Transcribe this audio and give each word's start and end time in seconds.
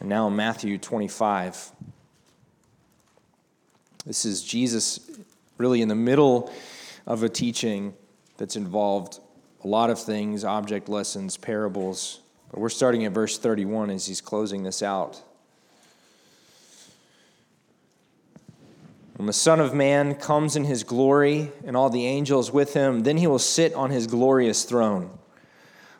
and 0.00 0.08
now 0.08 0.28
Matthew 0.28 0.78
25. 0.78 1.70
This 4.06 4.24
is 4.24 4.42
Jesus 4.42 5.00
really 5.58 5.80
in 5.80 5.88
the 5.88 5.94
middle 5.94 6.52
of 7.06 7.22
a 7.22 7.28
teaching 7.28 7.94
that's 8.36 8.56
involved 8.56 9.20
a 9.62 9.68
lot 9.68 9.90
of 9.90 10.00
things 10.00 10.44
object 10.44 10.88
lessons, 10.88 11.36
parables. 11.36 12.20
But 12.50 12.60
we're 12.60 12.68
starting 12.68 13.04
at 13.04 13.12
verse 13.12 13.38
31 13.38 13.90
as 13.90 14.06
he's 14.06 14.20
closing 14.20 14.62
this 14.64 14.82
out. 14.82 15.22
When 19.16 19.26
the 19.26 19.32
Son 19.32 19.60
of 19.60 19.72
Man 19.72 20.16
comes 20.16 20.56
in 20.56 20.64
his 20.64 20.82
glory 20.82 21.52
and 21.64 21.76
all 21.76 21.90
the 21.90 22.06
angels 22.06 22.50
with 22.50 22.74
him, 22.74 23.04
then 23.04 23.18
he 23.18 23.28
will 23.28 23.38
sit 23.38 23.72
on 23.74 23.90
his 23.90 24.08
glorious 24.08 24.64
throne. 24.64 25.16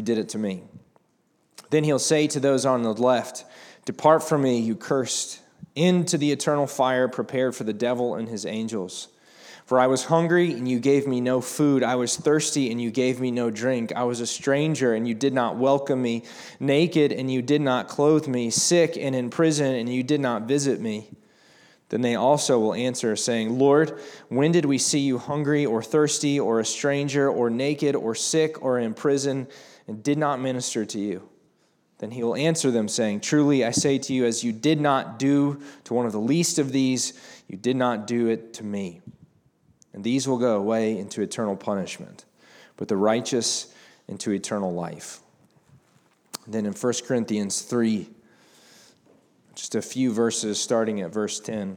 you 0.00 0.06
did 0.06 0.16
it 0.16 0.30
to 0.30 0.38
me. 0.38 0.62
Then 1.68 1.84
he'll 1.84 1.98
say 1.98 2.26
to 2.28 2.40
those 2.40 2.64
on 2.64 2.82
the 2.82 2.94
left, 2.94 3.44
Depart 3.84 4.22
from 4.22 4.42
me, 4.42 4.58
you 4.58 4.74
cursed, 4.74 5.42
into 5.74 6.16
the 6.16 6.32
eternal 6.32 6.66
fire 6.66 7.06
prepared 7.06 7.54
for 7.54 7.64
the 7.64 7.74
devil 7.74 8.14
and 8.14 8.26
his 8.26 8.46
angels. 8.46 9.08
For 9.66 9.78
I 9.78 9.88
was 9.88 10.06
hungry, 10.06 10.52
and 10.54 10.66
you 10.66 10.80
gave 10.80 11.06
me 11.06 11.20
no 11.20 11.42
food. 11.42 11.82
I 11.82 11.96
was 11.96 12.16
thirsty, 12.16 12.70
and 12.70 12.80
you 12.80 12.90
gave 12.90 13.20
me 13.20 13.30
no 13.30 13.50
drink. 13.50 13.92
I 13.94 14.04
was 14.04 14.20
a 14.20 14.26
stranger, 14.26 14.94
and 14.94 15.06
you 15.06 15.14
did 15.14 15.34
not 15.34 15.56
welcome 15.56 16.00
me. 16.00 16.24
Naked, 16.58 17.12
and 17.12 17.30
you 17.30 17.42
did 17.42 17.60
not 17.60 17.86
clothe 17.86 18.26
me. 18.26 18.48
Sick 18.48 18.96
and 18.96 19.14
in 19.14 19.28
prison, 19.28 19.74
and 19.74 19.86
you 19.86 20.02
did 20.02 20.20
not 20.20 20.42
visit 20.42 20.80
me. 20.80 21.10
Then 21.90 22.00
they 22.00 22.14
also 22.14 22.58
will 22.58 22.74
answer, 22.74 23.14
saying, 23.16 23.58
Lord, 23.58 24.00
when 24.28 24.50
did 24.50 24.64
we 24.64 24.78
see 24.78 25.00
you 25.00 25.18
hungry 25.18 25.66
or 25.66 25.82
thirsty 25.82 26.40
or 26.40 26.58
a 26.58 26.64
stranger 26.64 27.28
or 27.28 27.50
naked 27.50 27.94
or 27.94 28.14
sick 28.14 28.62
or 28.62 28.78
in 28.78 28.94
prison 28.94 29.46
and 29.90 30.04
did 30.04 30.18
not 30.18 30.40
minister 30.40 30.84
to 30.84 31.00
you? 31.00 31.28
Then 31.98 32.12
he 32.12 32.22
will 32.22 32.36
answer 32.36 32.70
them, 32.70 32.86
saying, 32.86 33.22
Truly 33.22 33.64
I 33.64 33.72
say 33.72 33.98
to 33.98 34.12
you, 34.14 34.24
as 34.24 34.44
you 34.44 34.52
did 34.52 34.80
not 34.80 35.18
do 35.18 35.60
to 35.82 35.94
one 35.94 36.06
of 36.06 36.12
the 36.12 36.20
least 36.20 36.60
of 36.60 36.70
these, 36.70 37.12
you 37.48 37.58
did 37.58 37.74
not 37.74 38.06
do 38.06 38.28
it 38.28 38.54
to 38.54 38.64
me. 38.64 39.00
And 39.92 40.04
these 40.04 40.28
will 40.28 40.38
go 40.38 40.56
away 40.56 40.96
into 40.96 41.22
eternal 41.22 41.56
punishment, 41.56 42.24
but 42.76 42.86
the 42.86 42.96
righteous 42.96 43.74
into 44.06 44.30
eternal 44.30 44.72
life. 44.72 45.18
And 46.44 46.54
then 46.54 46.66
in 46.66 46.72
1 46.72 46.92
Corinthians 47.04 47.62
3, 47.62 48.08
just 49.56 49.74
a 49.74 49.82
few 49.82 50.12
verses 50.12 50.60
starting 50.60 51.00
at 51.00 51.12
verse 51.12 51.40
10. 51.40 51.76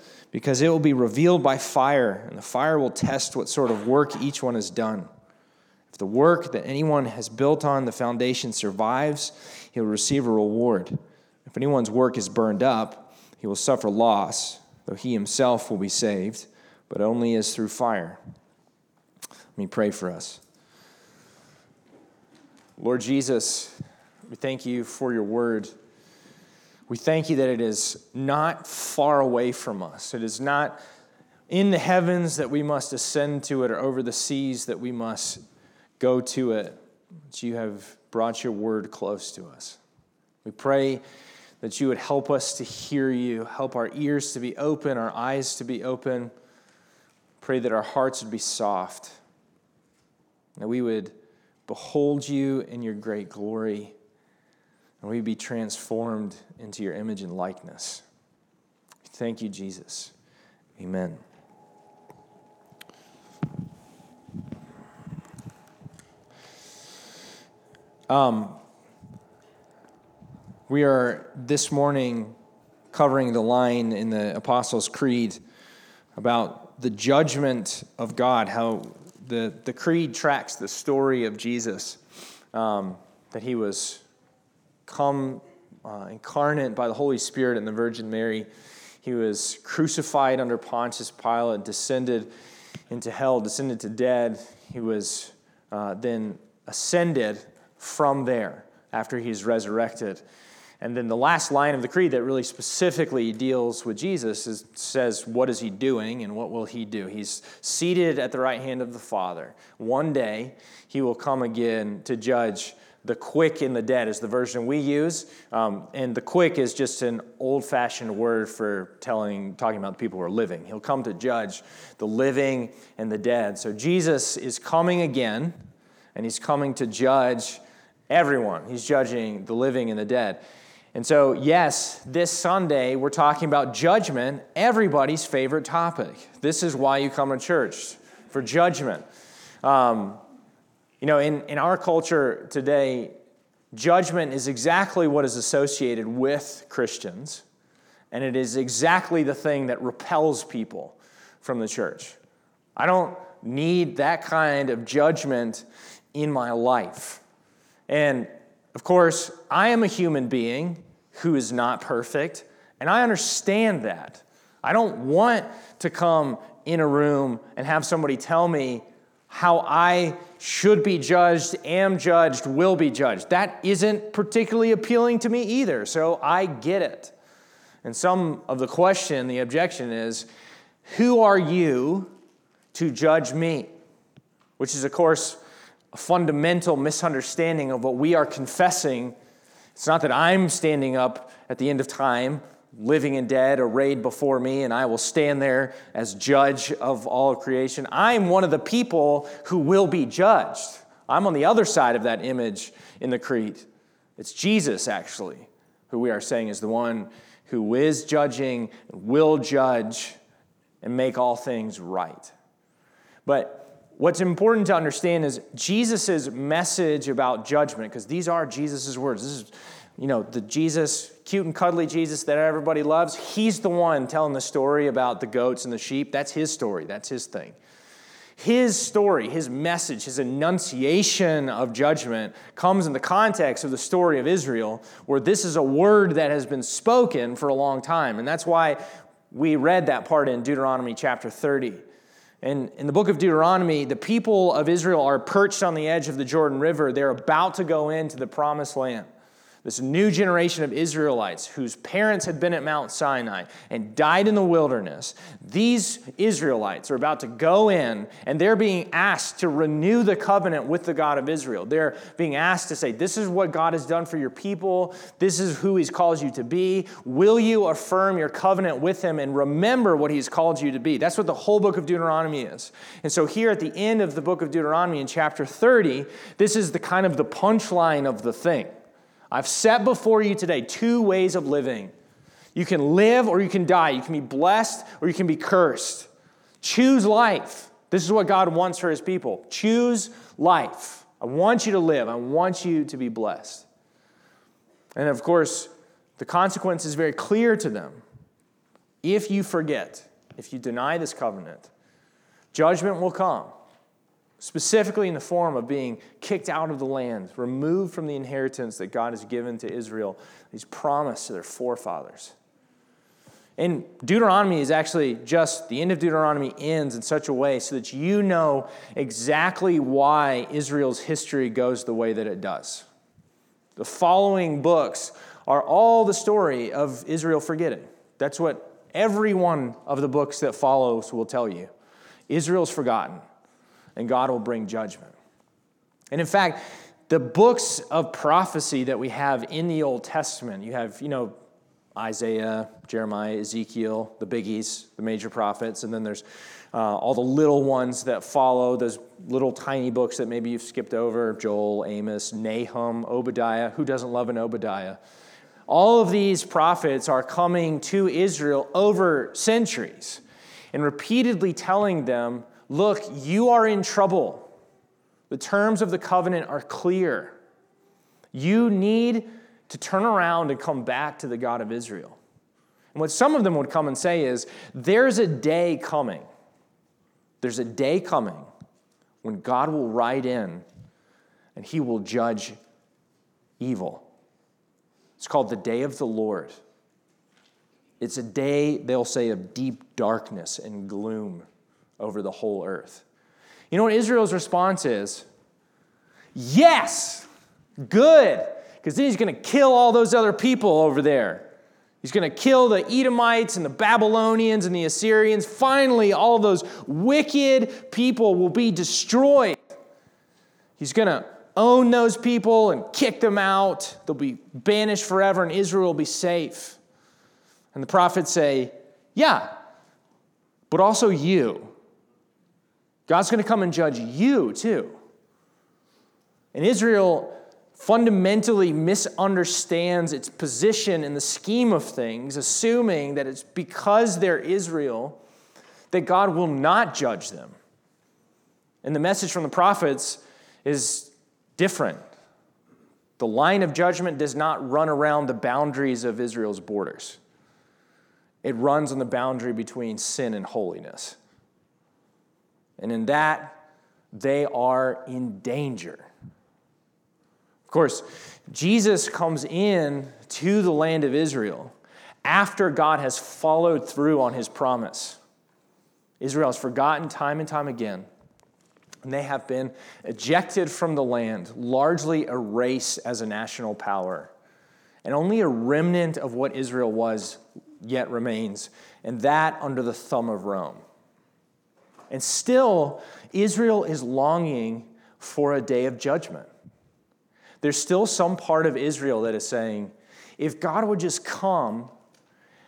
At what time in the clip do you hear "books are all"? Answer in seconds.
324.63-326.03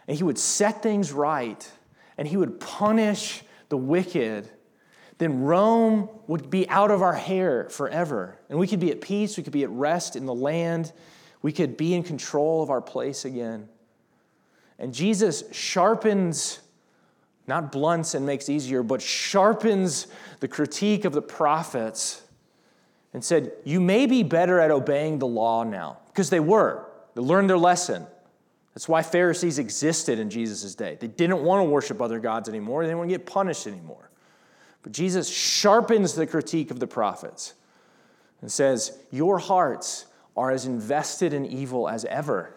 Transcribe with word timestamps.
and 0.07 0.17
he 0.17 0.23
would 0.23 0.37
set 0.37 0.81
things 0.81 1.11
right 1.11 1.69
and 2.17 2.27
he 2.27 2.37
would 2.37 2.59
punish 2.59 3.43
the 3.69 3.77
wicked, 3.77 4.49
then 5.17 5.41
Rome 5.41 6.09
would 6.27 6.49
be 6.49 6.69
out 6.69 6.91
of 6.91 7.01
our 7.01 7.13
hair 7.13 7.69
forever. 7.69 8.39
And 8.49 8.59
we 8.59 8.67
could 8.67 8.79
be 8.79 8.91
at 8.91 9.01
peace, 9.01 9.35
we 9.35 9.43
could 9.43 9.53
be 9.53 9.63
at 9.63 9.69
rest 9.69 10.15
in 10.15 10.25
the 10.25 10.33
land, 10.33 10.93
we 11.41 11.51
could 11.51 11.75
be 11.75 11.93
in 11.93 12.03
control 12.03 12.61
of 12.61 12.69
our 12.69 12.81
place 12.81 13.25
again. 13.25 13.67
And 14.79 14.93
Jesus 14.93 15.43
sharpens, 15.51 16.59
not 17.47 17.71
blunts 17.71 18.13
and 18.13 18.25
makes 18.25 18.49
easier, 18.49 18.83
but 18.83 19.01
sharpens 19.01 20.07
the 20.39 20.47
critique 20.47 21.05
of 21.05 21.13
the 21.13 21.21
prophets 21.21 22.21
and 23.13 23.23
said, 23.23 23.51
You 23.63 23.79
may 23.79 24.05
be 24.05 24.23
better 24.23 24.59
at 24.59 24.71
obeying 24.71 25.19
the 25.19 25.27
law 25.27 25.63
now, 25.63 25.99
because 26.07 26.29
they 26.29 26.39
were. 26.39 26.85
They 27.15 27.21
learned 27.21 27.49
their 27.49 27.57
lesson. 27.57 28.07
That's 28.73 28.89
why 28.89 29.03
Pharisees 29.03 29.59
existed 29.59 30.17
in 30.17 30.29
Jesus' 30.29 30.73
day. 30.73 30.97
They 30.99 31.07
didn't 31.07 31.43
want 31.43 31.63
to 31.63 31.69
worship 31.69 32.01
other 32.01 32.19
gods 32.19 32.49
anymore, 32.49 32.83
they 32.83 32.87
didn't 32.87 32.99
want 32.99 33.09
to 33.09 33.17
get 33.17 33.25
punished 33.25 33.67
anymore. 33.67 34.09
But 34.81 34.91
Jesus 34.91 35.29
sharpens 35.29 36.13
the 36.13 36.27
critique 36.27 36.71
of 36.71 36.79
the 36.79 36.87
prophets 36.87 37.53
and 38.41 38.51
says, 38.51 38.97
Your 39.11 39.37
hearts 39.37 40.07
are 40.35 40.51
as 40.51 40.65
invested 40.65 41.33
in 41.33 41.45
evil 41.45 41.87
as 41.87 42.03
ever. 42.05 42.53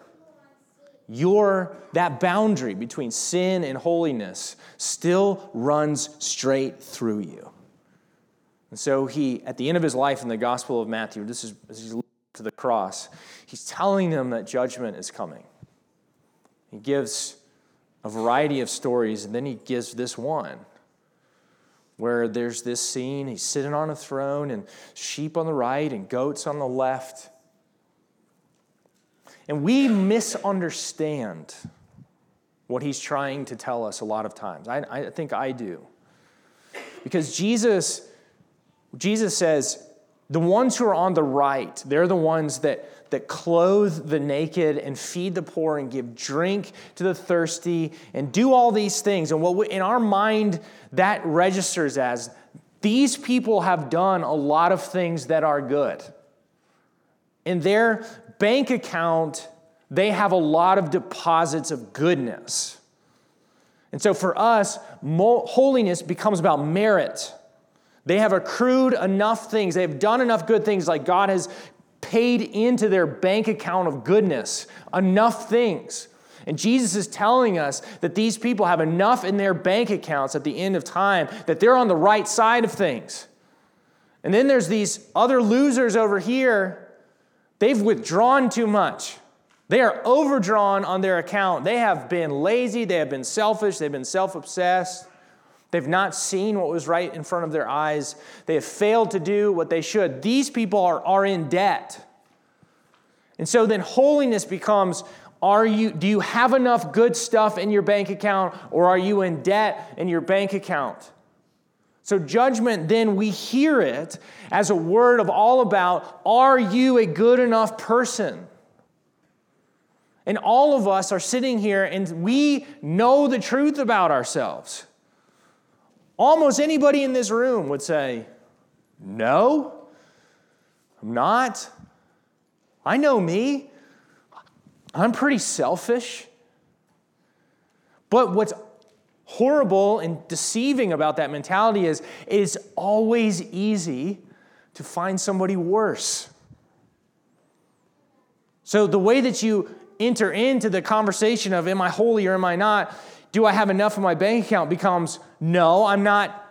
Your 1.09 1.75
that 1.93 2.19
boundary 2.19 2.73
between 2.73 3.11
sin 3.11 3.63
and 3.63 3.77
holiness 3.77 4.55
still 4.77 5.49
runs 5.53 6.09
straight 6.19 6.81
through 6.81 7.19
you. 7.19 7.51
And 8.69 8.79
so 8.79 9.05
he, 9.05 9.41
at 9.45 9.57
the 9.57 9.69
end 9.69 9.77
of 9.77 9.83
his 9.83 9.95
life 9.95 10.21
in 10.21 10.27
the 10.27 10.37
Gospel 10.37 10.81
of 10.81 10.89
Matthew, 10.89 11.23
this 11.23 11.43
is 11.43 11.53
as 11.69 11.81
he's 11.81 11.95
to 12.33 12.43
the 12.43 12.51
cross, 12.51 13.09
he's 13.45 13.65
telling 13.65 14.09
them 14.09 14.29
that 14.29 14.47
judgment 14.47 14.95
is 14.95 15.11
coming. 15.11 15.43
He 16.71 16.77
gives 16.77 17.35
a 18.03 18.09
variety 18.09 18.61
of 18.61 18.69
stories, 18.69 19.25
and 19.25 19.33
then 19.33 19.45
he 19.45 19.55
gives 19.65 19.93
this 19.93 20.17
one 20.17 20.59
where 21.97 22.27
there's 22.27 22.61
this 22.61 22.79
scene 22.79 23.27
he's 23.27 23.41
sitting 23.41 23.73
on 23.73 23.89
a 23.89 23.95
throne, 23.95 24.51
and 24.51 24.67
sheep 24.93 25.35
on 25.35 25.47
the 25.47 25.53
right, 25.53 25.91
and 25.91 26.07
goats 26.07 26.45
on 26.45 26.59
the 26.59 26.67
left. 26.67 27.29
And 29.47 29.63
we 29.63 29.87
misunderstand 29.87 31.55
what 32.67 32.83
he's 32.83 32.99
trying 32.99 33.45
to 33.45 33.55
tell 33.55 33.85
us 33.85 34.01
a 34.01 34.05
lot 34.05 34.25
of 34.25 34.35
times. 34.35 34.67
I, 34.67 34.79
I 34.89 35.09
think 35.09 35.31
I 35.33 35.51
do. 35.51 35.85
Because 37.03 37.37
Jesus 37.37 38.07
Jesus 38.97 39.37
says, 39.37 39.83
the 40.29 40.39
ones 40.39 40.77
who 40.77 40.85
are 40.85 40.93
on 40.93 41.13
the 41.13 41.23
right, 41.23 41.81
they're 41.85 42.07
the 42.07 42.15
ones 42.15 42.59
that, 42.59 43.09
that 43.11 43.27
clothe 43.27 44.09
the 44.09 44.19
naked 44.19 44.77
and 44.77 44.97
feed 44.97 45.35
the 45.35 45.41
poor 45.41 45.77
and 45.77 45.91
give 45.91 46.15
drink 46.15 46.71
to 46.95 47.03
the 47.03 47.15
thirsty 47.15 47.93
and 48.13 48.31
do 48.31 48.53
all 48.53 48.71
these 48.71 49.01
things. 49.01 49.31
And 49.31 49.41
what 49.41 49.55
we, 49.55 49.69
in 49.69 49.81
our 49.81 49.99
mind, 49.99 50.59
that 50.93 51.25
registers 51.25 51.97
as 51.97 52.29
these 52.81 53.17
people 53.17 53.61
have 53.61 53.89
done 53.89 54.23
a 54.23 54.33
lot 54.33 54.71
of 54.71 54.83
things 54.83 55.27
that 55.27 55.43
are 55.43 55.61
good. 55.61 56.03
In 57.45 57.61
their 57.61 58.05
bank 58.39 58.69
account, 58.69 59.47
they 59.89 60.11
have 60.11 60.31
a 60.31 60.37
lot 60.37 60.77
of 60.77 60.89
deposits 60.91 61.71
of 61.71 61.93
goodness. 61.93 62.79
And 63.91 64.01
so 64.01 64.13
for 64.13 64.37
us, 64.37 64.77
holiness 65.03 66.01
becomes 66.01 66.39
about 66.39 66.65
merit. 66.65 67.33
They 68.05 68.19
have 68.19 68.33
accrued 68.33 68.93
enough 68.93 69.51
things, 69.51 69.75
they 69.75 69.81
have 69.81 69.99
done 69.99 70.21
enough 70.21 70.47
good 70.47 70.63
things, 70.63 70.87
like 70.87 71.05
God 71.05 71.29
has 71.29 71.49
paid 71.99 72.41
into 72.41 72.89
their 72.89 73.07
bank 73.07 73.47
account 73.47 73.87
of 73.87 74.03
goodness 74.03 74.67
enough 74.93 75.49
things. 75.49 76.07
And 76.45 76.57
Jesus 76.57 76.95
is 76.95 77.07
telling 77.07 77.59
us 77.59 77.81
that 77.99 78.15
these 78.15 78.37
people 78.37 78.65
have 78.65 78.79
enough 78.79 79.25
in 79.25 79.35
their 79.35 79.53
bank 79.53 79.89
accounts 79.89 80.33
at 80.33 80.45
the 80.45 80.57
end 80.57 80.77
of 80.77 80.85
time 80.85 81.27
that 81.45 81.59
they're 81.59 81.75
on 81.75 81.89
the 81.89 81.95
right 81.95 82.25
side 82.25 82.63
of 82.63 82.71
things. 82.71 83.27
And 84.23 84.33
then 84.33 84.47
there's 84.47 84.69
these 84.69 85.05
other 85.13 85.41
losers 85.41 85.97
over 85.97 86.19
here. 86.19 86.86
They've 87.59 87.81
withdrawn 87.81 88.49
too 88.49 88.67
much. 88.67 89.17
They 89.69 89.81
are 89.81 90.01
overdrawn 90.05 90.85
on 90.85 91.01
their 91.01 91.17
account. 91.17 91.65
They 91.65 91.77
have 91.77 92.07
been 92.07 92.31
lazy, 92.31 92.85
they 92.85 92.95
have 92.95 93.09
been 93.09 93.23
selfish, 93.23 93.77
they've 93.77 93.91
been 93.91 94.05
self 94.05 94.35
obsessed. 94.35 95.07
They've 95.69 95.87
not 95.87 96.15
seen 96.15 96.59
what 96.59 96.69
was 96.69 96.87
right 96.87 97.13
in 97.13 97.23
front 97.23 97.43
of 97.43 97.51
their 97.51 97.67
eyes. 97.67 98.15
They 98.45 98.53
have 98.53 98.63
failed 98.63 99.11
to 99.11 99.19
do 99.19 99.51
what 99.51 99.69
they 99.69 99.81
should. 99.81 100.21
These 100.21 100.49
people 100.49 100.79
are, 100.79 101.03
are 101.05 101.25
in 101.25 101.49
debt. 101.49 102.05
And 103.37 103.47
so 103.47 103.65
then 103.65 103.81
holiness 103.81 104.45
becomes 104.45 105.03
are 105.41 105.65
you, 105.65 105.91
do 105.91 106.07
you 106.07 106.21
have 106.21 106.53
enough 106.53 106.91
good 106.91 107.15
stuff 107.15 107.57
in 107.57 107.69
your 107.69 107.83
bank 107.83 108.09
account 108.09 108.55
or 108.71 108.89
are 108.89 108.97
you 108.97 109.21
in 109.21 109.43
debt 109.43 109.93
in 109.97 110.07
your 110.07 110.21
bank 110.21 110.53
account? 110.53 111.11
So, 112.07 112.17
judgment, 112.17 112.87
then 112.87 113.17
we 113.17 113.31
hear 113.31 113.81
it 113.81 114.17
as 114.49 114.69
a 114.69 114.75
word 114.75 115.19
of 115.19 115.29
all 115.29 115.59
about 115.59 116.21
are 116.25 116.57
you 116.57 116.99
a 116.99 117.05
good 117.05 117.37
enough 117.37 117.77
person? 117.77 118.47
And 120.25 120.37
all 120.37 120.77
of 120.77 120.87
us 120.87 121.11
are 121.11 121.19
sitting 121.19 121.59
here 121.59 121.83
and 121.83 122.23
we 122.23 122.65
know 122.81 123.27
the 123.27 123.39
truth 123.39 123.77
about 123.77 124.11
ourselves. 124.11 124.85
Almost 126.15 126.61
anybody 126.61 127.03
in 127.03 127.11
this 127.11 127.29
room 127.29 127.67
would 127.67 127.81
say, 127.81 128.25
No, 129.03 129.89
I'm 131.01 131.13
not. 131.13 131.69
I 132.85 132.95
know 132.95 133.19
me. 133.19 133.69
I'm 134.93 135.11
pretty 135.11 135.39
selfish. 135.39 136.25
But 138.09 138.31
what's 138.33 138.53
horrible 139.27 139.99
and 139.99 140.25
deceiving 140.29 140.93
about 140.93 141.17
that 141.17 141.29
mentality 141.29 141.85
is 141.85 142.01
it 142.25 142.39
is 142.39 142.57
always 142.75 143.41
easy 143.41 144.19
to 144.73 144.83
find 144.83 145.19
somebody 145.19 145.57
worse. 145.57 146.29
So 148.63 148.87
the 148.87 148.97
way 148.99 149.21
that 149.21 149.43
you 149.43 149.69
enter 149.99 150.31
into 150.31 150.69
the 150.69 150.81
conversation 150.81 151.53
of 151.53 151.67
am 151.67 151.81
I 151.81 151.89
holy 151.89 152.25
or 152.25 152.33
am 152.33 152.45
I 152.45 152.55
not 152.55 152.93
do 153.33 153.45
I 153.45 153.51
have 153.51 153.69
enough 153.69 153.97
in 153.97 154.03
my 154.03 154.15
bank 154.15 154.45
account 154.45 154.69
becomes 154.69 155.19
no, 155.41 155.85
I'm 155.85 156.03
not 156.03 156.45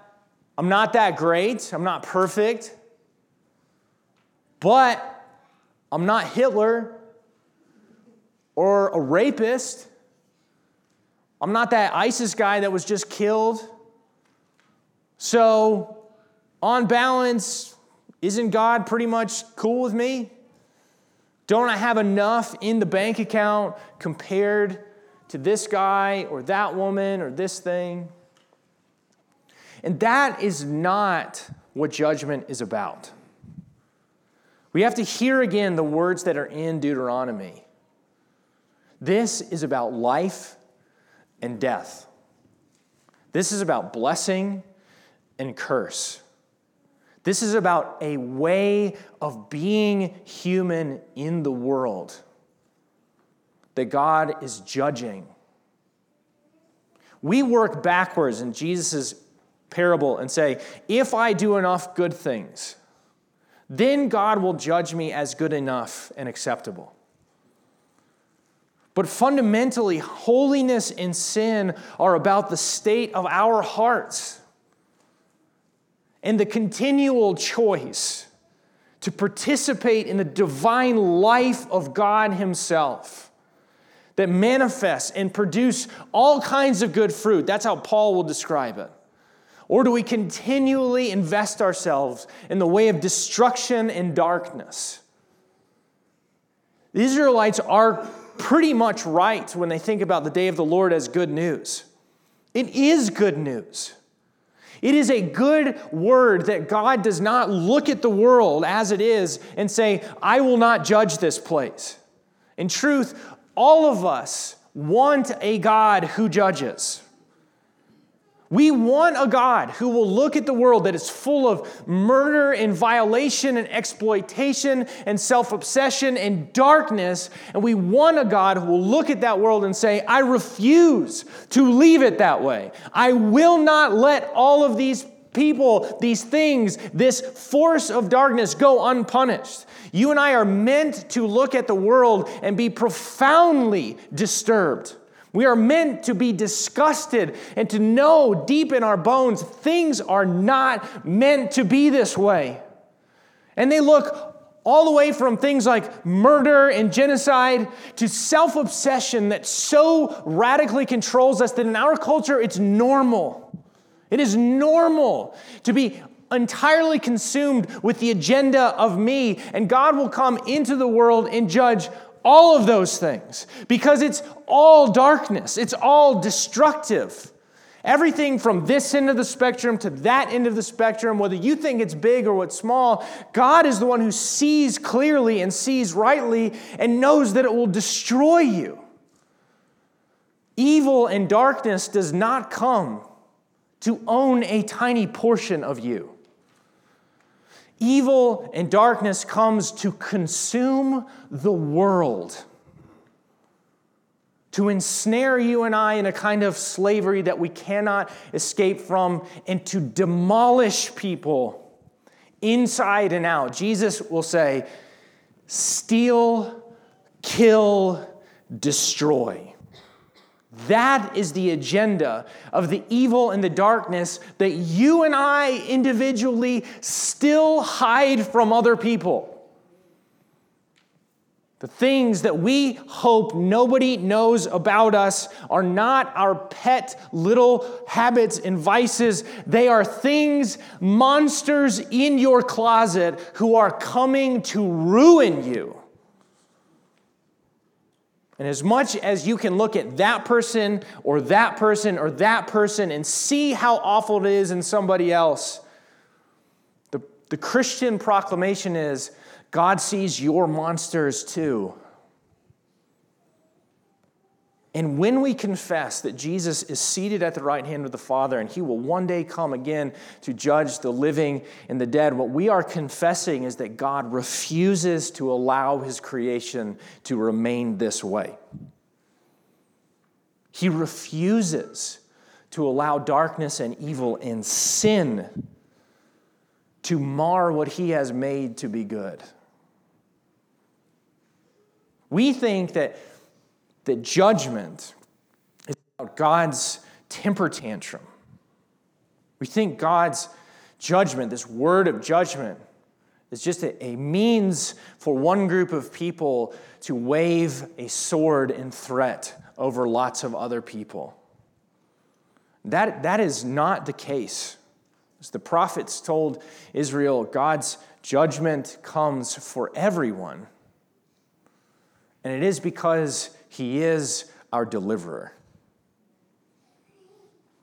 I'm 0.58 0.68
not 0.68 0.92
that 0.92 1.16
great. 1.16 1.72
I'm 1.72 1.84
not 1.84 2.02
perfect. 2.02 2.74
But 4.60 5.24
I'm 5.90 6.06
not 6.06 6.24
Hitler 6.24 6.94
or 8.54 8.88
a 8.88 9.00
rapist. 9.00 9.88
I'm 11.40 11.52
not 11.52 11.70
that 11.70 11.94
ISIS 11.94 12.34
guy 12.34 12.60
that 12.60 12.72
was 12.72 12.84
just 12.84 13.10
killed. 13.10 13.60
So, 15.18 15.98
on 16.62 16.86
balance, 16.86 17.74
isn't 18.22 18.50
God 18.50 18.86
pretty 18.86 19.06
much 19.06 19.44
cool 19.56 19.82
with 19.82 19.94
me? 19.94 20.30
Don't 21.46 21.68
I 21.68 21.76
have 21.76 21.98
enough 21.98 22.56
in 22.60 22.80
the 22.80 22.86
bank 22.86 23.18
account 23.18 23.76
compared 23.98 24.84
to 25.28 25.38
this 25.38 25.66
guy 25.66 26.26
or 26.30 26.42
that 26.42 26.74
woman 26.74 27.20
or 27.20 27.30
this 27.30 27.60
thing. 27.60 28.08
And 29.82 30.00
that 30.00 30.42
is 30.42 30.64
not 30.64 31.48
what 31.74 31.92
judgment 31.92 32.46
is 32.48 32.60
about. 32.60 33.10
We 34.72 34.82
have 34.82 34.96
to 34.96 35.02
hear 35.02 35.42
again 35.42 35.76
the 35.76 35.84
words 35.84 36.24
that 36.24 36.36
are 36.36 36.46
in 36.46 36.80
Deuteronomy. 36.80 37.64
This 39.00 39.40
is 39.40 39.62
about 39.62 39.92
life 39.92 40.55
and 41.42 41.60
death. 41.60 42.06
This 43.32 43.52
is 43.52 43.60
about 43.60 43.92
blessing 43.92 44.62
and 45.38 45.54
curse. 45.54 46.22
This 47.22 47.42
is 47.42 47.54
about 47.54 47.98
a 48.00 48.16
way 48.16 48.96
of 49.20 49.50
being 49.50 50.14
human 50.24 51.00
in 51.14 51.42
the 51.42 51.52
world 51.52 52.18
that 53.74 53.86
God 53.86 54.42
is 54.42 54.60
judging. 54.60 55.26
We 57.20 57.42
work 57.42 57.82
backwards 57.82 58.40
in 58.40 58.52
Jesus' 58.52 59.14
parable 59.68 60.18
and 60.18 60.30
say, 60.30 60.62
if 60.88 61.12
I 61.12 61.34
do 61.34 61.56
enough 61.56 61.94
good 61.94 62.14
things, 62.14 62.76
then 63.68 64.08
God 64.08 64.40
will 64.40 64.54
judge 64.54 64.94
me 64.94 65.12
as 65.12 65.34
good 65.34 65.52
enough 65.52 66.10
and 66.16 66.28
acceptable. 66.28 66.95
But 68.96 69.06
fundamentally, 69.06 69.98
holiness 69.98 70.90
and 70.90 71.14
sin 71.14 71.74
are 72.00 72.14
about 72.14 72.48
the 72.48 72.56
state 72.56 73.12
of 73.12 73.26
our 73.26 73.60
hearts 73.60 74.40
and 76.22 76.40
the 76.40 76.46
continual 76.46 77.34
choice 77.34 78.26
to 79.02 79.12
participate 79.12 80.06
in 80.06 80.16
the 80.16 80.24
divine 80.24 80.96
life 80.96 81.70
of 81.70 81.92
God 81.92 82.32
Himself 82.32 83.30
that 84.16 84.30
manifests 84.30 85.10
and 85.10 85.32
produce 85.32 85.88
all 86.10 86.40
kinds 86.40 86.80
of 86.80 86.94
good 86.94 87.12
fruit. 87.12 87.46
That's 87.46 87.66
how 87.66 87.76
Paul 87.76 88.14
will 88.14 88.22
describe 88.22 88.78
it. 88.78 88.90
Or 89.68 89.84
do 89.84 89.90
we 89.90 90.02
continually 90.02 91.10
invest 91.10 91.60
ourselves 91.60 92.26
in 92.48 92.58
the 92.58 92.66
way 92.66 92.88
of 92.88 93.00
destruction 93.00 93.90
and 93.90 94.16
darkness? 94.16 95.00
The 96.94 97.02
Israelites 97.02 97.60
are 97.60 98.08
pretty 98.38 98.74
much 98.74 99.04
right 99.06 99.54
when 99.54 99.68
they 99.68 99.78
think 99.78 100.02
about 100.02 100.24
the 100.24 100.30
day 100.30 100.48
of 100.48 100.56
the 100.56 100.64
Lord 100.64 100.92
as 100.92 101.08
good 101.08 101.30
news. 101.30 101.84
It 102.54 102.70
is 102.70 103.10
good 103.10 103.36
news. 103.36 103.94
It 104.82 104.94
is 104.94 105.10
a 105.10 105.20
good 105.20 105.80
word 105.92 106.46
that 106.46 106.68
God 106.68 107.02
does 107.02 107.20
not 107.20 107.50
look 107.50 107.88
at 107.88 108.02
the 108.02 108.10
world 108.10 108.64
as 108.64 108.92
it 108.92 109.00
is 109.00 109.40
and 109.56 109.70
say, 109.70 110.04
I 110.22 110.40
will 110.40 110.56
not 110.56 110.84
judge 110.84 111.18
this 111.18 111.38
place. 111.38 111.98
In 112.56 112.68
truth, 112.68 113.36
all 113.54 113.86
of 113.86 114.04
us 114.04 114.56
want 114.74 115.32
a 115.40 115.58
God 115.58 116.04
who 116.04 116.28
judges. 116.28 117.02
We 118.48 118.70
want 118.70 119.16
a 119.18 119.26
God 119.26 119.70
who 119.70 119.88
will 119.88 120.08
look 120.08 120.36
at 120.36 120.46
the 120.46 120.54
world 120.54 120.84
that 120.84 120.94
is 120.94 121.10
full 121.10 121.48
of 121.48 121.88
murder 121.88 122.52
and 122.52 122.72
violation 122.72 123.56
and 123.56 123.68
exploitation 123.68 124.86
and 125.04 125.20
self 125.20 125.52
obsession 125.52 126.16
and 126.16 126.52
darkness. 126.52 127.30
And 127.54 127.62
we 127.62 127.74
want 127.74 128.18
a 128.18 128.24
God 128.24 128.56
who 128.56 128.66
will 128.66 128.84
look 128.84 129.10
at 129.10 129.22
that 129.22 129.40
world 129.40 129.64
and 129.64 129.74
say, 129.74 130.02
I 130.02 130.20
refuse 130.20 131.24
to 131.50 131.72
leave 131.72 132.02
it 132.02 132.18
that 132.18 132.40
way. 132.40 132.70
I 132.92 133.12
will 133.12 133.58
not 133.58 133.92
let 133.92 134.30
all 134.32 134.64
of 134.64 134.76
these 134.76 135.04
people, 135.32 135.98
these 136.00 136.22
things, 136.22 136.78
this 136.94 137.20
force 137.20 137.90
of 137.90 138.08
darkness 138.08 138.54
go 138.54 138.86
unpunished. 138.86 139.66
You 139.92 140.10
and 140.10 140.20
I 140.20 140.34
are 140.34 140.44
meant 140.44 141.10
to 141.10 141.26
look 141.26 141.54
at 141.54 141.66
the 141.66 141.74
world 141.74 142.28
and 142.42 142.56
be 142.56 142.70
profoundly 142.70 143.98
disturbed. 144.14 144.94
We 145.36 145.44
are 145.44 145.54
meant 145.54 146.04
to 146.04 146.14
be 146.14 146.32
disgusted 146.32 147.36
and 147.56 147.68
to 147.68 147.78
know 147.78 148.46
deep 148.46 148.72
in 148.72 148.82
our 148.82 148.96
bones 148.96 149.42
things 149.42 150.00
are 150.00 150.24
not 150.24 151.04
meant 151.06 151.50
to 151.52 151.64
be 151.64 151.90
this 151.90 152.16
way. 152.16 152.62
And 153.54 153.70
they 153.70 153.80
look 153.80 154.34
all 154.64 154.86
the 154.86 154.92
way 154.92 155.12
from 155.12 155.36
things 155.36 155.66
like 155.66 156.06
murder 156.06 156.70
and 156.70 156.90
genocide 156.90 157.68
to 157.96 158.08
self 158.08 158.56
obsession 158.56 159.28
that 159.28 159.46
so 159.46 160.22
radically 160.24 160.86
controls 160.86 161.42
us 161.42 161.52
that 161.52 161.66
in 161.66 161.76
our 161.76 161.98
culture 161.98 162.40
it's 162.40 162.58
normal. 162.58 163.62
It 164.10 164.20
is 164.20 164.34
normal 164.36 165.36
to 165.64 165.74
be 165.74 166.02
entirely 166.32 166.98
consumed 166.98 167.66
with 167.82 168.00
the 168.00 168.10
agenda 168.10 168.74
of 168.76 168.98
me, 168.98 169.38
and 169.52 169.68
God 169.68 169.98
will 169.98 170.08
come 170.08 170.38
into 170.46 170.76
the 170.76 170.88
world 170.88 171.28
and 171.28 171.50
judge 171.50 171.90
all 172.26 172.56
of 172.56 172.66
those 172.66 172.98
things 172.98 173.46
because 173.68 174.02
it's 174.02 174.20
all 174.46 174.90
darkness, 174.90 175.56
it's 175.56 175.72
all 175.72 176.20
destructive. 176.20 177.30
Everything 177.84 178.40
from 178.40 178.66
this 178.66 178.94
end 178.94 179.08
of 179.08 179.16
the 179.16 179.24
spectrum 179.24 179.78
to 179.78 179.90
that 179.90 180.32
end 180.32 180.48
of 180.48 180.56
the 180.56 180.62
spectrum, 180.62 181.20
whether 181.20 181.36
you 181.36 181.54
think 181.54 181.80
it's 181.80 181.94
big 181.94 182.26
or 182.26 182.34
what's 182.34 182.58
small, 182.58 183.06
God 183.32 183.64
is 183.64 183.78
the 183.78 183.86
one 183.86 184.00
who 184.00 184.10
sees 184.10 184.76
clearly 184.76 185.40
and 185.40 185.54
sees 185.54 185.94
rightly 185.94 186.52
and 186.80 187.00
knows 187.00 187.34
that 187.34 187.44
it 187.44 187.54
will 187.54 187.68
destroy 187.68 188.40
you. 188.40 188.80
Evil 190.56 191.06
and 191.06 191.28
darkness 191.28 191.86
does 191.86 192.12
not 192.12 192.50
come 192.50 193.06
to 193.80 194.00
own 194.08 194.42
a 194.42 194.64
tiny 194.64 195.06
portion 195.06 195.62
of 195.62 195.78
you. 195.78 196.15
Evil 197.78 198.50
and 198.54 198.70
darkness 198.70 199.24
comes 199.24 199.70
to 199.72 199.92
consume 199.92 201.06
the 201.30 201.52
world, 201.52 202.44
to 204.52 204.70
ensnare 204.70 205.38
you 205.38 205.64
and 205.64 205.74
I 205.74 205.94
in 205.94 206.06
a 206.06 206.12
kind 206.12 206.42
of 206.42 206.56
slavery 206.56 207.22
that 207.22 207.38
we 207.38 207.50
cannot 207.50 208.10
escape 208.32 208.80
from, 208.80 209.26
and 209.46 209.64
to 209.66 209.80
demolish 209.80 210.94
people 210.94 211.62
inside 212.40 213.12
and 213.12 213.26
out. 213.26 213.54
Jesus 213.54 214.00
will 214.00 214.22
say, 214.22 214.66
steal, 215.46 216.74
kill, 217.22 218.08
destroy. 218.58 219.52
That 220.68 221.16
is 221.16 221.32
the 221.32 221.50
agenda 221.50 222.26
of 222.52 222.70
the 222.70 222.82
evil 222.88 223.30
and 223.30 223.44
the 223.44 223.50
darkness 223.50 224.20
that 224.38 224.50
you 224.50 225.04
and 225.04 225.14
I 225.14 225.58
individually 225.58 226.64
still 226.80 227.60
hide 227.60 228.26
from 228.26 228.52
other 228.52 228.76
people. 228.76 229.32
The 231.58 231.68
things 231.68 232.22
that 232.22 232.38
we 232.38 232.74
hope 232.74 233.34
nobody 233.34 233.96
knows 233.96 234.46
about 234.46 234.94
us 234.94 235.28
are 235.48 235.62
not 235.62 236.12
our 236.14 236.34
pet 236.34 237.00
little 237.12 237.82
habits 237.88 238.38
and 238.38 238.58
vices. 238.58 239.24
They 239.46 239.68
are 239.68 239.84
things, 239.84 240.58
monsters 240.80 241.78
in 241.78 242.18
your 242.18 242.42
closet 242.42 243.18
who 243.34 243.56
are 243.56 243.70
coming 243.70 244.42
to 244.42 244.70
ruin 244.70 245.44
you. 245.44 245.76
And 248.38 248.46
as 248.46 248.62
much 248.62 248.96
as 248.96 249.26
you 249.26 249.38
can 249.38 249.56
look 249.56 249.76
at 249.76 249.96
that 249.96 250.24
person 250.26 250.82
or 251.04 251.20
that 251.22 251.56
person 251.56 251.98
or 251.98 252.10
that 252.12 252.48
person 252.48 252.90
and 252.90 253.06
see 253.06 253.52
how 253.52 253.76
awful 253.76 254.24
it 254.26 254.30
is 254.30 254.50
in 254.50 254.62
somebody 254.62 255.12
else, 255.12 255.60
the, 256.90 257.00
the 257.30 257.38
Christian 257.38 257.98
proclamation 257.98 258.76
is 258.76 259.10
God 259.50 259.80
sees 259.80 260.20
your 260.20 260.46
monsters 260.46 261.24
too. 261.24 261.74
And 264.76 264.98
when 264.98 265.22
we 265.22 265.32
confess 265.32 266.02
that 266.02 266.16
Jesus 266.16 266.62
is 266.64 266.78
seated 266.78 267.22
at 267.22 267.34
the 267.34 267.42
right 267.42 267.64
hand 267.64 267.86
of 267.86 267.92
the 267.92 267.98
Father 267.98 268.38
and 268.38 268.50
he 268.50 268.60
will 268.60 268.78
one 268.78 269.06
day 269.06 269.24
come 269.24 269.54
again 269.54 269.94
to 270.20 270.34
judge 270.34 270.80
the 270.80 270.92
living 270.92 271.46
and 271.70 271.80
the 271.80 271.86
dead, 271.86 272.12
what 272.12 272.28
we 272.28 272.50
are 272.50 272.62
confessing 272.62 273.44
is 273.44 273.56
that 273.56 273.78
God 273.78 274.12
refuses 274.12 275.10
to 275.12 275.32
allow 275.32 275.78
his 275.78 275.98
creation 275.98 276.76
to 277.04 277.16
remain 277.16 277.78
this 277.78 278.04
way. 278.04 278.36
He 280.52 280.68
refuses 280.68 282.00
to 282.50 282.66
allow 282.66 282.98
darkness 282.98 283.60
and 283.60 283.78
evil 283.78 284.16
and 284.16 284.44
sin 284.44 285.48
to 286.82 286.98
mar 286.98 287.50
what 287.50 287.68
he 287.68 287.90
has 287.90 288.12
made 288.12 288.58
to 288.58 288.68
be 288.68 288.84
good. 288.84 289.22
We 292.10 292.34
think 292.34 292.74
that 292.74 292.98
that 293.86 294.02
judgment 294.02 294.94
is 295.66 295.76
about 295.98 296.16
God's 296.16 296.80
temper 297.08 297.48
tantrum. 297.48 298.02
We 299.38 299.46
think 299.46 299.78
God's 299.78 300.28
judgment, 300.78 301.30
this 301.30 301.48
word 301.48 301.88
of 301.88 302.02
judgment, 302.02 302.58
is 303.30 303.42
just 303.42 303.62
a, 303.62 303.84
a, 303.84 303.96
means 303.96 304.74
for 304.98 305.14
one 305.14 305.48
group 305.48 305.72
of 305.72 305.92
people 305.92 306.54
to 306.82 306.94
wave 306.94 307.64
a 307.78 307.88
sword 307.88 308.50
in 308.50 308.70
threat 308.70 309.34
over 309.58 309.88
lots 309.88 310.22
of 310.22 310.34
other 310.34 310.60
people. 310.60 311.16
That, 312.64 313.02
that 313.04 313.20
is 313.20 313.44
not 313.44 313.86
the 313.86 313.92
case. 313.92 314.56
As 315.20 315.30
the 315.30 315.38
prophets 315.38 316.00
told 316.00 316.42
Israel, 316.72 317.24
God's 317.24 317.78
judgment 318.02 318.78
comes 318.82 319.34
for 319.34 319.70
everyone. 319.74 320.46
And 322.22 322.34
it 322.34 322.42
is 322.42 322.58
because 322.58 323.30
he 323.56 323.82
is 323.82 324.26
our 324.52 324.66
deliverer. 324.66 325.32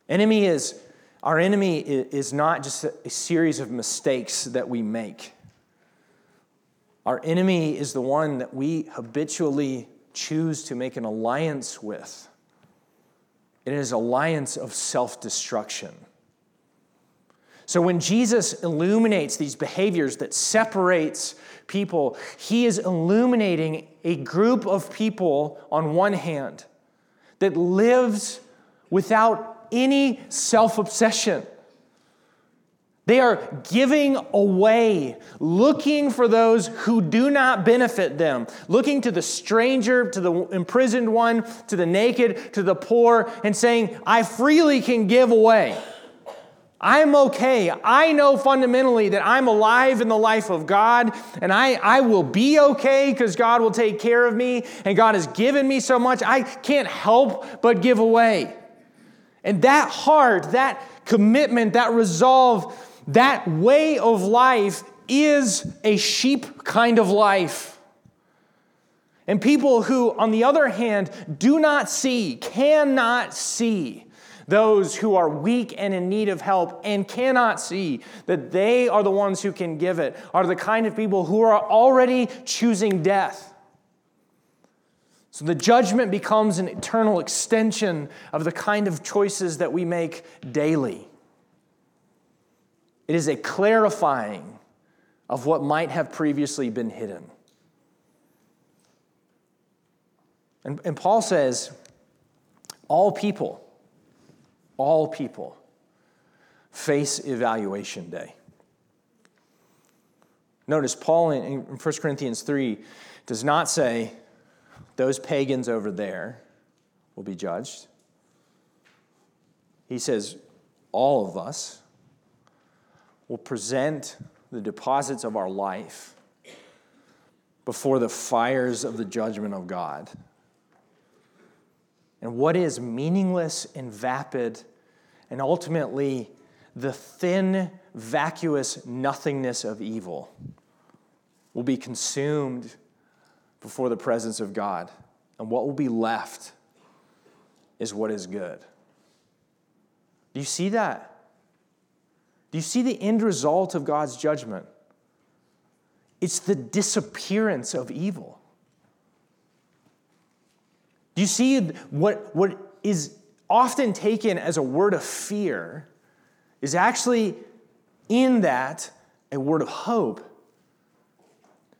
Enemy 0.09 0.45
is, 0.45 0.79
our 1.21 1.39
enemy 1.39 1.79
is 1.79 2.33
not 2.33 2.63
just 2.63 2.83
a 2.83 3.09
series 3.09 3.59
of 3.59 3.69
mistakes 3.69 4.45
that 4.45 4.67
we 4.67 4.81
make. 4.81 5.33
Our 7.05 7.21
enemy 7.23 7.77
is 7.77 7.93
the 7.93 8.01
one 8.01 8.39
that 8.39 8.53
we 8.53 8.89
habitually 8.91 9.87
choose 10.13 10.63
to 10.65 10.75
make 10.75 10.97
an 10.97 11.05
alliance 11.05 11.83
with. 11.83 12.27
It 13.65 13.73
is 13.73 13.91
alliance 13.91 14.57
of 14.57 14.73
self 14.73 15.21
destruction. 15.21 15.93
So 17.73 17.81
when 17.81 17.99
Jesus 17.99 18.61
illuminates 18.61 19.37
these 19.37 19.55
behaviors 19.55 20.17
that 20.17 20.31
separates 20.31 21.33
people, 21.65 22.17
he 22.37 22.67
is 22.67 22.77
illuminating 22.77 23.87
a 24.03 24.17
group 24.17 24.67
of 24.67 24.93
people 24.93 25.59
on 25.71 25.95
one 25.95 26.13
hand 26.13 26.65
that 27.39 27.57
lives 27.57 28.41
without 28.91 29.65
any 29.71 30.19
self-obsession. 30.29 31.47
They 33.07 33.19
are 33.19 33.41
giving 33.71 34.17
away, 34.33 35.17
looking 35.39 36.11
for 36.11 36.27
those 36.27 36.67
who 36.67 37.01
do 37.01 37.31
not 37.31 37.65
benefit 37.65 38.19
them, 38.19 38.45
looking 38.67 39.01
to 39.01 39.11
the 39.11 39.23
stranger, 39.23 40.11
to 40.11 40.21
the 40.21 40.31
imprisoned 40.49 41.11
one, 41.11 41.43
to 41.69 41.75
the 41.75 41.87
naked, 41.87 42.53
to 42.53 42.61
the 42.61 42.75
poor, 42.75 43.31
and 43.43 43.57
saying, 43.57 43.99
I 44.05 44.21
freely 44.21 44.79
can 44.79 45.07
give 45.07 45.31
away. 45.31 45.75
I'm 46.83 47.15
okay. 47.15 47.71
I 47.71 48.11
know 48.11 48.35
fundamentally 48.35 49.09
that 49.09 49.25
I'm 49.25 49.47
alive 49.47 50.01
in 50.01 50.09
the 50.09 50.17
life 50.17 50.49
of 50.49 50.67
God, 50.67 51.15
and 51.41 51.53
I, 51.53 51.75
I 51.75 52.01
will 52.01 52.23
be 52.23 52.59
okay 52.59 53.13
because 53.13 53.37
God 53.37 53.61
will 53.61 53.71
take 53.71 53.99
care 53.99 54.27
of 54.27 54.35
me, 54.35 54.65
and 54.83 54.97
God 54.97 55.15
has 55.15 55.27
given 55.27 55.65
me 55.65 55.79
so 55.79 55.97
much. 55.97 56.21
I 56.21 56.43
can't 56.43 56.87
help 56.87 57.61
but 57.61 57.81
give 57.81 57.99
away. 57.99 58.53
And 59.45 59.61
that 59.61 59.89
heart, 59.89 60.51
that 60.51 60.81
commitment, 61.05 61.73
that 61.73 61.91
resolve, 61.91 62.77
that 63.07 63.47
way 63.47 63.97
of 63.97 64.21
life 64.21 64.83
is 65.07 65.65
a 65.85 65.95
sheep 65.95 66.65
kind 66.65 66.99
of 66.99 67.09
life. 67.09 67.79
And 69.25 69.41
people 69.41 69.83
who, 69.83 70.11
on 70.17 70.31
the 70.31 70.43
other 70.43 70.67
hand, 70.67 71.11
do 71.39 71.59
not 71.59 71.89
see, 71.89 72.35
cannot 72.35 73.33
see, 73.33 74.05
those 74.47 74.95
who 74.95 75.15
are 75.15 75.29
weak 75.29 75.73
and 75.77 75.93
in 75.93 76.09
need 76.09 76.29
of 76.29 76.41
help 76.41 76.81
and 76.83 77.07
cannot 77.07 77.59
see 77.59 78.01
that 78.25 78.51
they 78.51 78.87
are 78.87 79.03
the 79.03 79.11
ones 79.11 79.41
who 79.41 79.51
can 79.51 79.77
give 79.77 79.99
it 79.99 80.17
are 80.33 80.45
the 80.45 80.55
kind 80.55 80.85
of 80.85 80.95
people 80.95 81.25
who 81.25 81.41
are 81.41 81.59
already 81.69 82.27
choosing 82.45 83.03
death. 83.03 83.53
So 85.31 85.45
the 85.45 85.55
judgment 85.55 86.11
becomes 86.11 86.59
an 86.59 86.67
eternal 86.67 87.19
extension 87.19 88.09
of 88.31 88.43
the 88.43 88.51
kind 88.51 88.87
of 88.87 89.01
choices 89.01 89.57
that 89.57 89.73
we 89.73 89.83
make 89.83 90.23
daily. 90.51 91.07
It 93.07 93.15
is 93.15 93.27
a 93.27 93.35
clarifying 93.35 94.59
of 95.29 95.45
what 95.45 95.63
might 95.63 95.89
have 95.89 96.11
previously 96.11 96.69
been 96.69 96.89
hidden. 96.89 97.29
And, 100.63 100.79
and 100.85 100.95
Paul 100.95 101.21
says, 101.21 101.71
all 102.87 103.11
people, 103.11 103.62
all 104.77 105.07
people 105.07 105.57
face 106.71 107.19
evaluation 107.19 108.09
day. 108.09 108.35
Notice 110.67 110.95
Paul 110.95 111.31
in 111.31 111.61
1 111.61 111.77
Corinthians 112.01 112.41
3 112.41 112.79
does 113.25 113.43
not 113.43 113.69
say 113.69 114.13
those 114.95 115.19
pagans 115.19 115.67
over 115.69 115.91
there 115.91 116.41
will 117.15 117.23
be 117.23 117.35
judged. 117.35 117.87
He 119.87 119.99
says 119.99 120.37
all 120.91 121.27
of 121.27 121.37
us 121.37 121.81
will 123.27 123.37
present 123.37 124.17
the 124.51 124.61
deposits 124.61 125.23
of 125.23 125.35
our 125.35 125.49
life 125.49 126.15
before 127.65 127.99
the 127.99 128.09
fires 128.09 128.83
of 128.83 128.97
the 128.97 129.05
judgment 129.05 129.53
of 129.53 129.67
God 129.67 130.09
and 132.23 132.37
what 132.37 132.55
is 132.55 132.79
meaningless 132.79 133.67
and 133.75 133.91
vapid, 133.91 134.63
and 135.29 135.41
ultimately 135.41 136.29
the 136.73 136.93
thin, 136.93 137.69
vacuous 137.93 138.85
nothingness 138.85 139.65
of 139.65 139.81
evil 139.81 140.33
will 141.53 141.63
be 141.63 141.75
consumed 141.75 142.75
before 143.59 143.89
the 143.89 143.97
presence 143.97 144.39
of 144.39 144.53
God. 144.53 144.89
And 145.37 145.49
what 145.49 145.65
will 145.65 145.73
be 145.73 145.89
left 145.89 146.53
is 147.77 147.93
what 147.93 148.09
is 148.09 148.25
good. 148.25 148.59
Do 150.33 150.39
you 150.39 150.45
see 150.45 150.69
that? 150.69 151.25
Do 152.51 152.57
you 152.57 152.61
see 152.61 152.83
the 152.83 152.99
end 153.01 153.21
result 153.21 153.75
of 153.75 153.83
God's 153.83 154.15
judgment? 154.15 154.65
It's 156.21 156.39
the 156.39 156.55
disappearance 156.55 157.73
of 157.73 157.91
evil. 157.91 158.39
Do 161.15 161.21
you 161.21 161.27
see 161.27 161.59
what, 161.91 162.35
what 162.35 162.57
is 162.81 163.15
often 163.49 163.93
taken 163.93 164.37
as 164.37 164.57
a 164.57 164.63
word 164.63 164.93
of 164.93 165.03
fear 165.03 165.87
is 166.61 166.75
actually 166.75 167.35
in 168.09 168.41
that 168.41 168.89
a 169.31 169.39
word 169.39 169.61
of 169.61 169.67
hope? 169.67 170.29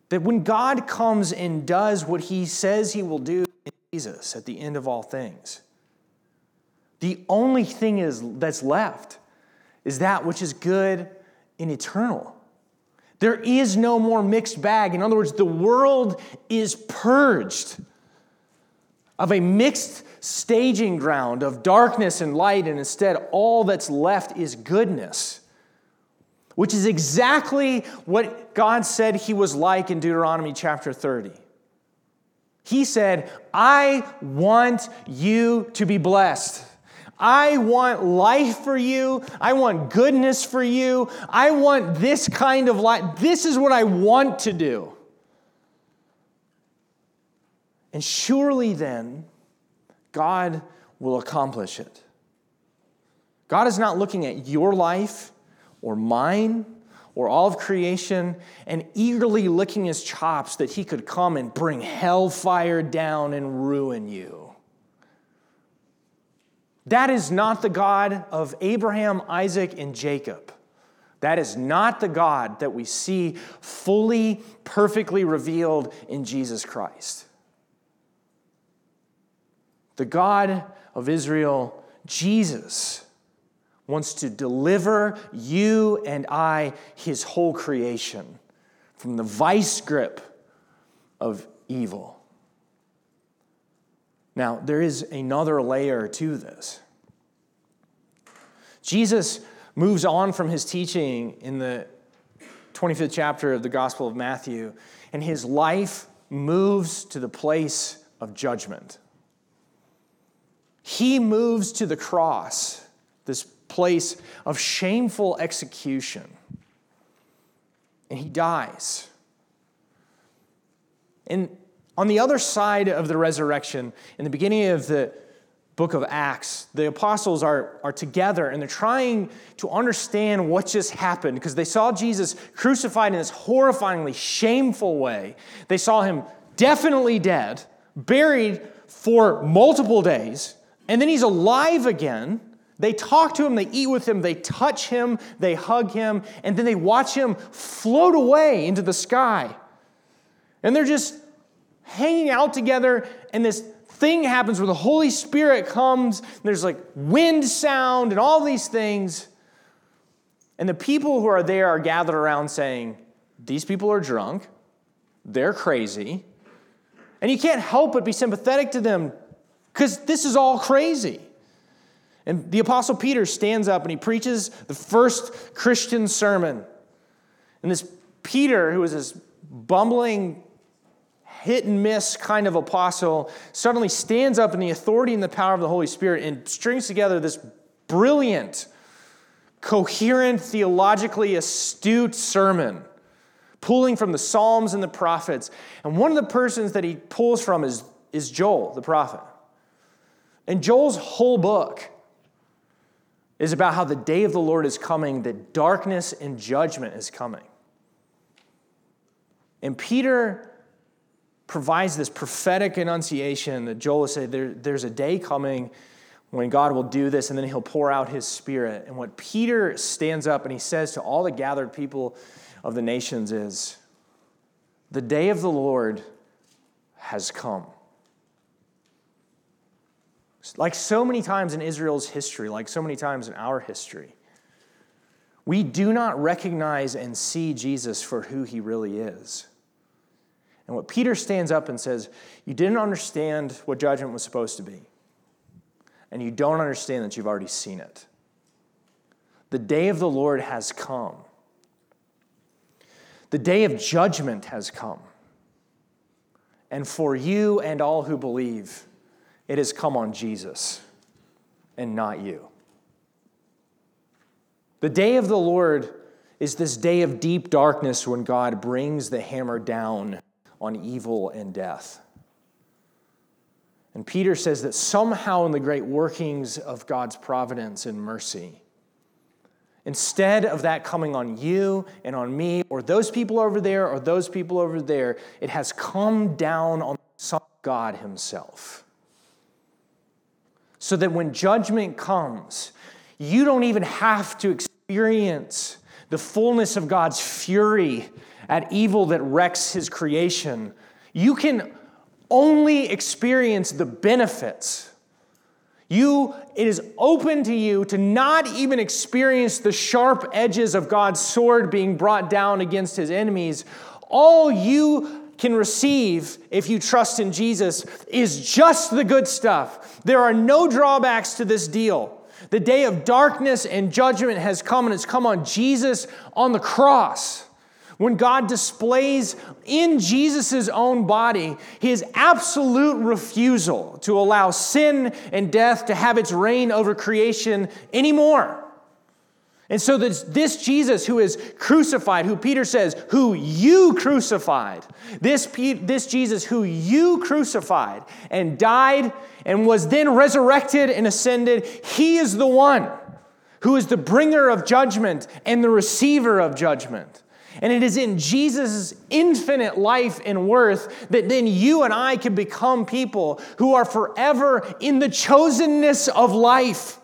That 0.09 0.21
when 0.21 0.43
God 0.43 0.87
comes 0.87 1.33
and 1.33 1.65
does 1.65 2.05
what 2.05 2.21
he 2.21 2.45
says 2.45 2.93
he 2.93 3.01
will 3.01 3.19
do 3.19 3.45
in 3.65 3.71
Jesus 3.91 4.35
at 4.35 4.45
the 4.45 4.59
end 4.59 4.77
of 4.77 4.87
all 4.87 5.01
things, 5.01 5.61
the 6.99 7.19
only 7.27 7.63
thing 7.63 7.97
is, 7.97 8.21
that's 8.39 8.63
left 8.63 9.17
is 9.83 9.99
that 9.99 10.25
which 10.25 10.41
is 10.41 10.53
good 10.53 11.09
and 11.59 11.71
eternal. 11.71 12.35
There 13.19 13.35
is 13.35 13.75
no 13.75 13.99
more 13.99 14.21
mixed 14.21 14.61
bag. 14.61 14.93
In 14.93 15.01
other 15.01 15.15
words, 15.15 15.33
the 15.33 15.45
world 15.45 16.21
is 16.49 16.75
purged 16.75 17.77
of 19.19 19.31
a 19.31 19.39
mixed 19.39 20.03
staging 20.23 20.97
ground 20.97 21.43
of 21.43 21.63
darkness 21.63 22.21
and 22.21 22.35
light, 22.35 22.67
and 22.67 22.79
instead 22.79 23.17
all 23.31 23.63
that's 23.63 23.89
left 23.89 24.37
is 24.37 24.55
goodness, 24.55 25.41
which 26.55 26.73
is 26.73 26.85
exactly 26.85 27.81
what 28.05 28.53
God 28.53 28.85
said 28.85 29.15
He 29.15 29.33
was 29.33 29.55
like 29.55 29.91
in 29.91 29.99
Deuteronomy 29.99 30.53
chapter 30.53 30.93
30. 30.93 31.31
He 32.63 32.85
said, 32.85 33.29
I 33.53 34.07
want 34.21 34.87
you 35.05 35.69
to 35.73 35.85
be 35.85 35.97
blessed. 35.97 36.65
I 37.19 37.57
want 37.57 38.03
life 38.03 38.59
for 38.59 38.77
you. 38.77 39.23
I 39.39 39.53
want 39.53 39.91
goodness 39.91 40.43
for 40.43 40.63
you. 40.63 41.09
I 41.29 41.51
want 41.51 41.95
this 41.95 42.27
kind 42.27 42.69
of 42.69 42.79
life. 42.79 43.17
This 43.19 43.45
is 43.45 43.57
what 43.57 43.71
I 43.71 43.83
want 43.83 44.39
to 44.39 44.53
do. 44.53 44.93
And 47.93 48.03
surely 48.03 48.73
then, 48.73 49.25
God 50.11 50.61
will 50.99 51.19
accomplish 51.19 51.79
it. 51.79 52.03
God 53.47 53.67
is 53.67 53.77
not 53.77 53.97
looking 53.97 54.25
at 54.25 54.47
your 54.47 54.73
life 54.73 55.31
or 55.81 55.95
mine 55.95 56.65
or 57.13 57.27
all 57.27 57.47
of 57.47 57.57
creation 57.57 58.35
and 58.65 58.83
eagerly 58.95 59.47
licking 59.47 59.85
his 59.85 60.03
chops 60.03 60.55
that 60.55 60.71
he 60.71 60.83
could 60.83 61.05
come 61.05 61.37
and 61.37 61.53
bring 61.53 61.81
hellfire 61.81 62.81
down 62.81 63.33
and 63.33 63.67
ruin 63.67 64.07
you. 64.07 64.55
That 66.87 67.09
is 67.09 67.31
not 67.31 67.61
the 67.61 67.69
God 67.69 68.25
of 68.31 68.55
Abraham, 68.59 69.21
Isaac, 69.29 69.77
and 69.77 69.95
Jacob. 69.95 70.51
That 71.21 71.39
is 71.39 71.55
not 71.55 72.01
the 72.01 72.09
God 72.09 72.59
that 72.59 72.73
we 72.73 72.83
see 72.83 73.37
fully, 73.61 74.41
perfectly 74.65 75.23
revealed 75.23 75.93
in 76.09 76.25
Jesus 76.25 76.65
Christ. 76.65 77.25
The 79.95 80.05
God 80.05 80.63
of 80.95 81.09
Israel, 81.09 81.83
Jesus, 82.05 83.05
wants 83.87 84.13
to 84.15 84.29
deliver 84.29 85.17
you 85.31 86.01
and 86.05 86.25
I, 86.29 86.73
his 86.95 87.23
whole 87.23 87.53
creation, 87.53 88.39
from 88.97 89.17
the 89.17 89.23
vice 89.23 89.81
grip 89.81 90.21
of 91.19 91.45
evil. 91.67 92.19
Now, 94.35 94.59
there 94.63 94.81
is 94.81 95.03
another 95.03 95.61
layer 95.61 96.07
to 96.07 96.37
this. 96.37 96.79
Jesus 98.81 99.39
moves 99.75 100.05
on 100.05 100.33
from 100.33 100.49
his 100.49 100.65
teaching 100.65 101.37
in 101.41 101.59
the 101.59 101.87
25th 102.73 103.11
chapter 103.11 103.53
of 103.53 103.63
the 103.63 103.69
Gospel 103.69 104.07
of 104.07 104.15
Matthew, 104.15 104.73
and 105.13 105.23
his 105.23 105.45
life 105.45 106.07
moves 106.29 107.05
to 107.05 107.19
the 107.19 107.29
place 107.29 108.03
of 108.19 108.33
judgment. 108.33 108.97
He 110.83 111.17
moves 111.17 111.71
to 111.73 111.85
the 111.85 111.95
cross, 111.95 112.85
this 113.25 113.43
place 113.43 114.17
of 114.45 114.59
shameful 114.59 115.37
execution, 115.39 116.29
and 118.09 118.19
he 118.19 118.29
dies. 118.29 119.09
And 121.25 121.49
on 121.97 122.07
the 122.07 122.19
other 122.19 122.37
side 122.37 122.89
of 122.89 123.07
the 123.07 123.17
resurrection, 123.17 123.93
in 124.17 124.25
the 124.25 124.29
beginning 124.29 124.67
of 124.67 124.85
the 124.87 125.13
book 125.77 125.93
of 125.93 126.05
Acts, 126.07 126.67
the 126.73 126.87
apostles 126.87 127.43
are, 127.43 127.79
are 127.83 127.93
together 127.93 128.49
and 128.49 128.61
they're 128.61 128.67
trying 128.67 129.29
to 129.57 129.69
understand 129.69 130.49
what 130.49 130.67
just 130.67 130.91
happened 130.91 131.35
because 131.35 131.55
they 131.55 131.63
saw 131.63 131.91
Jesus 131.91 132.35
crucified 132.55 133.13
in 133.13 133.19
this 133.19 133.31
horrifyingly 133.31 134.13
shameful 134.13 134.99
way. 134.99 135.35
They 135.69 135.77
saw 135.77 136.01
him 136.01 136.23
definitely 136.57 137.19
dead, 137.19 137.63
buried 137.95 138.61
for 138.87 139.41
multiple 139.41 140.01
days, 140.01 140.55
and 140.87 141.01
then 141.01 141.09
he's 141.09 141.21
alive 141.21 141.85
again. 141.85 142.41
They 142.79 142.93
talk 142.93 143.35
to 143.35 143.45
him, 143.45 143.55
they 143.55 143.69
eat 143.69 143.87
with 143.87 144.07
him, 144.07 144.21
they 144.21 144.35
touch 144.35 144.89
him, 144.89 145.19
they 145.39 145.53
hug 145.53 145.91
him, 145.91 146.23
and 146.43 146.57
then 146.57 146.65
they 146.65 146.75
watch 146.75 147.13
him 147.13 147.35
float 147.35 148.15
away 148.15 148.65
into 148.65 148.81
the 148.81 148.93
sky. 148.93 149.55
And 150.63 150.75
they're 150.75 150.85
just 150.85 151.15
hanging 151.83 152.29
out 152.29 152.53
together, 152.53 153.07
and 153.31 153.45
this 153.45 153.61
thing 153.87 154.23
happens 154.23 154.59
where 154.59 154.67
the 154.67 154.73
Holy 154.73 155.09
Spirit 155.09 155.67
comes, 155.67 156.21
there's 156.43 156.63
like 156.63 156.77
wind 156.95 157.45
sound 157.45 158.11
and 158.11 158.19
all 158.19 158.43
these 158.43 158.67
things. 158.67 159.27
And 160.57 160.67
the 160.67 160.73
people 160.73 161.21
who 161.21 161.27
are 161.27 161.43
there 161.43 161.67
are 161.69 161.79
gathered 161.79 162.15
around 162.15 162.49
saying, 162.49 162.97
These 163.43 163.65
people 163.65 163.89
are 163.91 163.99
drunk, 163.99 164.47
they're 165.23 165.53
crazy. 165.53 166.25
And 167.21 167.31
you 167.31 167.37
can't 167.37 167.61
help 167.61 167.93
but 167.93 168.03
be 168.03 168.11
sympathetic 168.11 168.71
to 168.71 168.81
them 168.81 169.13
because 169.73 169.99
this 170.05 170.23
is 170.23 170.35
all 170.35 170.59
crazy. 170.59 171.19
And 172.25 172.49
the 172.51 172.59
Apostle 172.59 172.95
Peter 172.95 173.25
stands 173.25 173.67
up 173.67 173.81
and 173.81 173.91
he 173.91 173.97
preaches 173.97 174.49
the 174.49 174.73
first 174.73 175.53
Christian 175.55 176.07
sermon. 176.07 176.63
And 177.61 177.71
this 177.71 177.85
Peter, 178.21 178.71
who 178.71 178.83
is 178.83 178.93
this 178.93 179.11
bumbling 179.49 180.43
hit 181.41 181.65
and 181.65 181.83
miss 181.83 182.15
kind 182.15 182.47
of 182.47 182.55
apostle 182.55 183.29
suddenly 183.51 183.89
stands 183.89 184.39
up 184.39 184.53
in 184.53 184.59
the 184.61 184.69
authority 184.69 185.13
and 185.13 185.21
the 185.21 185.27
power 185.29 185.53
of 185.53 185.59
the 185.59 185.67
Holy 185.67 185.87
Spirit 185.87 186.23
and 186.23 186.47
strings 186.47 186.87
together 186.87 187.19
this 187.19 187.37
brilliant, 187.87 188.67
coherent, 189.59 190.39
theologically 190.39 191.35
astute 191.35 192.15
sermon, 192.15 192.81
pulling 193.59 193.97
from 193.97 194.13
the 194.13 194.17
Psalms 194.17 194.73
and 194.73 194.81
the 194.81 194.87
prophets. 194.87 195.51
And 195.83 195.97
one 195.97 196.11
of 196.11 196.15
the 196.15 196.23
persons 196.23 196.71
that 196.73 196.85
he 196.85 196.95
pulls 196.95 197.43
from 197.43 197.65
is, 197.65 197.83
is 198.13 198.31
Joel, 198.31 198.73
the 198.73 198.81
prophet. 198.81 199.19
And 200.47 200.63
Joel's 200.63 200.97
whole 200.97 201.37
book 201.37 201.89
is 203.39 203.53
about 203.53 203.73
how 203.73 203.83
the 203.83 203.95
day 203.95 204.23
of 204.23 204.31
the 204.31 204.39
Lord 204.39 204.65
is 204.65 204.77
coming, 204.77 205.23
that 205.23 205.53
darkness 205.53 206.13
and 206.13 206.39
judgment 206.39 206.95
is 206.95 207.09
coming. 207.09 207.43
And 209.61 209.77
Peter 209.77 210.51
provides 211.47 211.95
this 211.95 212.09
prophetic 212.09 212.77
enunciation 212.77 213.65
that 213.65 213.79
Joel 213.79 214.07
said 214.07 214.31
there, 214.31 214.53
there's 214.53 214.83
a 214.83 214.89
day 214.89 215.19
coming 215.19 215.71
when 216.31 216.49
God 216.49 216.71
will 216.71 216.83
do 216.83 217.09
this 217.09 217.29
and 217.29 217.37
then 217.37 217.45
he'll 217.45 217.61
pour 217.61 217.91
out 217.91 218.09
his 218.09 218.27
spirit. 218.27 218.85
And 218.87 218.97
what 218.97 219.17
Peter 219.17 219.77
stands 219.77 220.25
up 220.25 220.43
and 220.43 220.51
he 220.51 220.59
says 220.59 220.93
to 220.93 221.01
all 221.01 221.23
the 221.23 221.31
gathered 221.31 221.71
people 221.71 222.15
of 222.63 222.75
the 222.75 222.81
nations 222.81 223.31
is 223.31 223.77
the 224.91 225.01
day 225.01 225.29
of 225.29 225.41
the 225.41 225.49
Lord 225.49 226.01
has 226.95 227.29
come. 227.29 227.65
Like 230.57 230.75
so 230.75 231.05
many 231.05 231.21
times 231.21 231.53
in 231.53 231.61
Israel's 231.61 232.09
history, 232.09 232.49
like 232.49 232.67
so 232.67 232.81
many 232.81 232.95
times 232.95 233.27
in 233.27 233.33
our 233.35 233.59
history, 233.59 234.15
we 235.45 235.63
do 235.63 235.93
not 235.93 236.21
recognize 236.21 236.95
and 236.95 237.17
see 237.17 237.53
Jesus 237.53 238.01
for 238.01 238.21
who 238.21 238.43
he 238.43 238.59
really 238.59 238.99
is. 238.99 239.47
And 240.67 240.75
what 240.75 240.87
Peter 240.87 241.15
stands 241.15 241.51
up 241.51 241.69
and 241.69 241.79
says, 241.79 242.09
You 242.45 242.53
didn't 242.53 242.77
understand 242.77 243.53
what 243.65 243.79
judgment 243.79 244.13
was 244.13 244.23
supposed 244.23 244.57
to 244.57 244.63
be, 244.63 244.81
and 246.11 246.21
you 246.21 246.31
don't 246.31 246.59
understand 246.59 247.03
that 247.03 247.17
you've 247.17 247.27
already 247.27 247.47
seen 247.47 247.79
it. 247.79 248.05
The 249.49 249.59
day 249.59 249.89
of 249.89 249.99
the 249.99 250.09
Lord 250.09 250.41
has 250.41 250.71
come. 250.71 251.15
The 253.29 253.39
day 253.39 253.65
of 253.65 253.79
judgment 253.79 254.45
has 254.45 254.71
come. 254.71 254.99
And 256.71 256.87
for 256.87 257.15
you 257.15 257.59
and 257.59 257.81
all 257.81 258.03
who 258.03 258.17
believe, 258.17 258.85
it 259.53 259.59
has 259.59 259.71
come 259.71 259.95
on 259.95 260.13
Jesus 260.13 260.81
and 261.77 261.95
not 261.95 262.19
you. 262.19 262.47
The 264.79 264.89
day 264.89 265.17
of 265.17 265.27
the 265.27 265.37
Lord 265.37 265.93
is 266.39 266.55
this 266.55 266.75
day 266.75 267.03
of 267.03 267.19
deep 267.19 267.51
darkness 267.51 268.07
when 268.07 268.23
God 268.23 268.61
brings 268.61 269.11
the 269.11 269.21
hammer 269.21 269.59
down 269.59 270.19
on 270.59 270.75
evil 270.75 271.29
and 271.29 271.53
death. 271.53 272.01
And 273.93 274.07
Peter 274.07 274.33
says 274.33 274.63
that 274.63 274.73
somehow 274.73 275.45
in 275.45 275.51
the 275.51 275.59
great 275.59 275.85
workings 275.85 276.57
of 276.57 276.87
God's 276.87 277.15
providence 277.15 277.85
and 277.85 278.01
mercy, 278.01 278.59
instead 279.85 280.45
of 280.45 280.63
that 280.63 280.83
coming 280.83 281.15
on 281.15 281.37
you 281.37 281.85
and 282.03 282.15
on 282.15 282.35
me, 282.35 282.63
or 282.69 282.81
those 282.81 283.11
people 283.11 283.39
over 283.39 283.61
there, 283.61 283.87
or 283.87 283.99
those 283.99 284.27
people 284.27 284.57
over 284.57 284.81
there, 284.81 285.19
it 285.41 285.51
has 285.51 285.71
come 285.71 286.35
down 286.37 286.81
on 286.81 286.97
God 287.61 287.97
Himself. 287.97 288.83
So 290.83 290.97
that 290.97 291.13
when 291.13 291.31
judgment 291.31 291.95
comes, 291.95 292.73
you 293.17 293.45
don't 293.45 293.63
even 293.63 293.83
have 293.83 294.37
to 294.39 294.49
experience 294.49 295.77
the 296.09 296.17
fullness 296.17 296.75
of 296.75 296.89
God's 296.89 297.21
fury 297.21 298.09
at 298.49 298.69
evil 298.69 299.05
that 299.05 299.21
wrecks 299.21 299.71
his 299.71 299.87
creation, 299.87 300.73
you 301.13 301.35
can 301.35 301.71
only 302.29 302.89
experience 302.89 303.71
the 303.71 303.85
benefits. 303.85 304.91
You, 305.87 306.35
it 306.53 306.67
is 306.67 306.81
open 306.97 307.45
to 307.45 307.53
you 307.53 307.85
to 307.85 307.97
not 307.97 308.45
even 308.47 308.77
experience 308.77 309.59
the 309.59 309.71
sharp 309.71 310.31
edges 310.33 310.75
of 310.75 310.89
God's 310.89 311.21
sword 311.21 311.71
being 311.71 311.95
brought 311.95 312.29
down 312.29 312.59
against 312.59 312.97
his 312.97 313.09
enemies. 313.09 313.63
All 314.09 314.51
you 314.51 315.22
can 315.43 315.53
receive 315.53 316.37
if 316.51 316.69
you 316.69 316.79
trust 316.79 317.19
in 317.19 317.33
Jesus 317.33 317.83
is 318.07 318.49
just 318.49 318.91
the 318.91 319.03
good 319.03 319.27
stuff. 319.27 320.01
There 320.05 320.21
are 320.21 320.31
no 320.31 320.69
drawbacks 320.69 321.33
to 321.33 321.43
this 321.43 321.67
deal. 321.67 322.21
The 322.49 322.61
day 322.61 322.85
of 322.85 323.03
darkness 323.03 323.65
and 323.65 323.91
judgment 323.91 324.37
has 324.37 324.61
come, 324.61 324.85
and 324.85 324.95
it's 324.95 325.05
come 325.05 325.25
on 325.25 325.43
Jesus 325.43 326.07
on 326.31 326.53
the 326.53 326.61
cross 326.61 327.45
when 327.97 328.15
God 328.15 328.47
displays 328.47 329.35
in 329.65 329.99
Jesus' 329.99 330.69
own 330.69 331.07
body 331.07 331.57
his 331.81 332.05
absolute 332.13 333.03
refusal 333.03 333.97
to 334.03 334.17
allow 334.17 334.49
sin 334.51 335.07
and 335.33 335.51
death 335.51 335.87
to 335.87 335.95
have 335.95 336.17
its 336.17 336.31
reign 336.31 336.71
over 336.71 336.95
creation 336.95 337.67
anymore. 337.91 338.62
And 339.69 339.81
so, 339.81 339.97
this, 339.97 340.23
this, 340.23 340.63
Jesus 340.63 341.05
who 341.05 341.19
is 341.19 341.37
crucified, 341.57 342.25
who 342.25 342.35
Peter 342.35 342.65
says, 342.65 342.95
who 343.09 343.33
you 343.33 343.93
crucified, 343.93 344.85
this, 345.21 345.45
this 345.45 346.05
Jesus 346.05 346.43
who 346.43 346.63
you 346.63 347.19
crucified 347.19 348.03
and 348.29 348.57
died 348.59 349.13
and 349.45 349.65
was 349.65 349.87
then 349.87 350.13
resurrected 350.13 350.89
and 350.89 351.07
ascended, 351.07 351.65
he 351.65 352.17
is 352.17 352.35
the 352.35 352.47
one 352.47 352.91
who 353.61 353.77
is 353.77 353.87
the 353.87 353.97
bringer 353.97 354.49
of 354.49 354.65
judgment 354.65 355.27
and 355.45 355.63
the 355.63 355.69
receiver 355.69 356.39
of 356.41 356.55
judgment. 356.55 357.23
And 357.61 357.71
it 357.71 357.83
is 357.83 357.97
in 357.97 358.17
Jesus' 358.17 358.93
infinite 359.09 359.77
life 359.77 360.19
and 360.25 360.49
worth 360.49 361.07
that 361.09 361.29
then 361.29 361.47
you 361.47 361.83
and 361.83 361.93
I 361.93 362.17
can 362.17 362.35
become 362.35 362.85
people 362.85 363.39
who 363.57 363.75
are 363.75 363.85
forever 363.85 364.75
in 364.81 364.99
the 364.99 365.07
chosenness 365.07 366.09
of 366.09 366.33
life. 366.33 366.99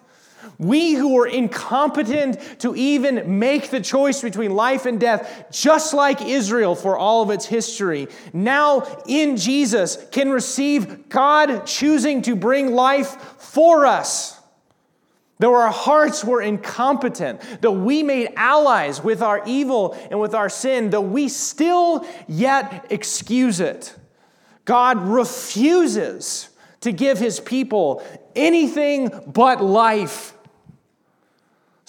We 0.60 0.94
who 0.94 1.18
are 1.18 1.28
incompetent 1.28 2.60
to 2.60 2.76
even 2.76 3.40
make 3.40 3.70
the 3.70 3.80
choice 3.80 4.22
between 4.22 4.54
life 4.54 4.86
and 4.86 5.00
death, 5.00 5.46
just 5.52 5.94
like 5.94 6.22
Israel 6.22 6.76
for 6.76 6.98
all 6.98 7.24
of 7.24 7.30
its 7.30 7.46
history, 7.46 8.10
now 8.34 8.82
in 9.08 9.38
Jesus 9.38 10.06
can 10.12 10.30
receive 10.30 11.08
God 11.08 11.66
choosing 11.66 12.22
to 12.24 12.36
bring 12.36 12.74
life 12.74 13.16
for 13.40 13.86
us. 13.86 14.38
Though 15.40 15.56
our 15.56 15.72
hearts 15.72 16.26
were 16.26 16.42
incompetent, 16.42 17.40
though 17.62 17.72
we 17.72 18.04
made 18.04 18.34
allies 18.36 19.02
with 19.02 19.22
our 19.22 19.42
evil 19.46 19.98
and 20.12 20.20
with 20.20 20.36
our 20.36 20.50
sin, 20.50 20.90
though 20.90 21.00
we 21.00 21.30
still 21.30 22.06
yet 22.28 22.88
excuse 22.90 23.62
it, 23.62 23.96
God 24.66 25.02
refuses 25.08 26.50
to 26.82 26.92
give 26.92 27.18
his 27.18 27.40
people 27.40 28.04
anything 28.36 29.10
but 29.26 29.64
life. 29.64 30.34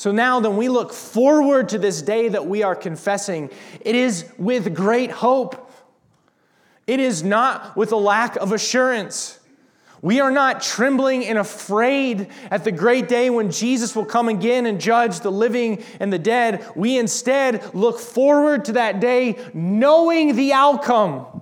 So 0.01 0.13
now, 0.13 0.41
then, 0.41 0.57
we 0.57 0.71
look 0.71 0.95
forward 0.95 1.69
to 1.69 1.79
this 1.79 2.01
day 2.01 2.29
that 2.29 2.47
we 2.47 2.63
are 2.63 2.75
confessing. 2.75 3.51
It 3.83 3.95
is 3.95 4.25
with 4.39 4.75
great 4.75 5.11
hope. 5.11 5.71
It 6.87 7.01
is 7.01 7.23
not 7.23 7.77
with 7.77 7.93
a 7.93 7.97
lack 7.97 8.37
of 8.37 8.53
assurance. 8.53 9.39
We 10.01 10.21
are 10.21 10.31
not 10.31 10.63
trembling 10.63 11.27
and 11.27 11.37
afraid 11.37 12.29
at 12.51 12.65
the 12.65 12.73
great 12.73 13.09
day 13.09 13.29
when 13.29 13.51
Jesus 13.51 13.95
will 13.95 14.07
come 14.07 14.31
again 14.31 14.65
and 14.65 14.81
judge 14.81 15.21
the 15.21 15.31
living 15.31 15.85
and 16.01 16.11
the 16.11 16.19
dead. 16.19 16.67
We 16.75 16.97
instead 16.97 17.75
look 17.75 17.99
forward 17.99 18.65
to 18.65 18.73
that 18.73 19.01
day 19.01 19.39
knowing 19.53 20.35
the 20.35 20.55
outcome. 20.55 21.40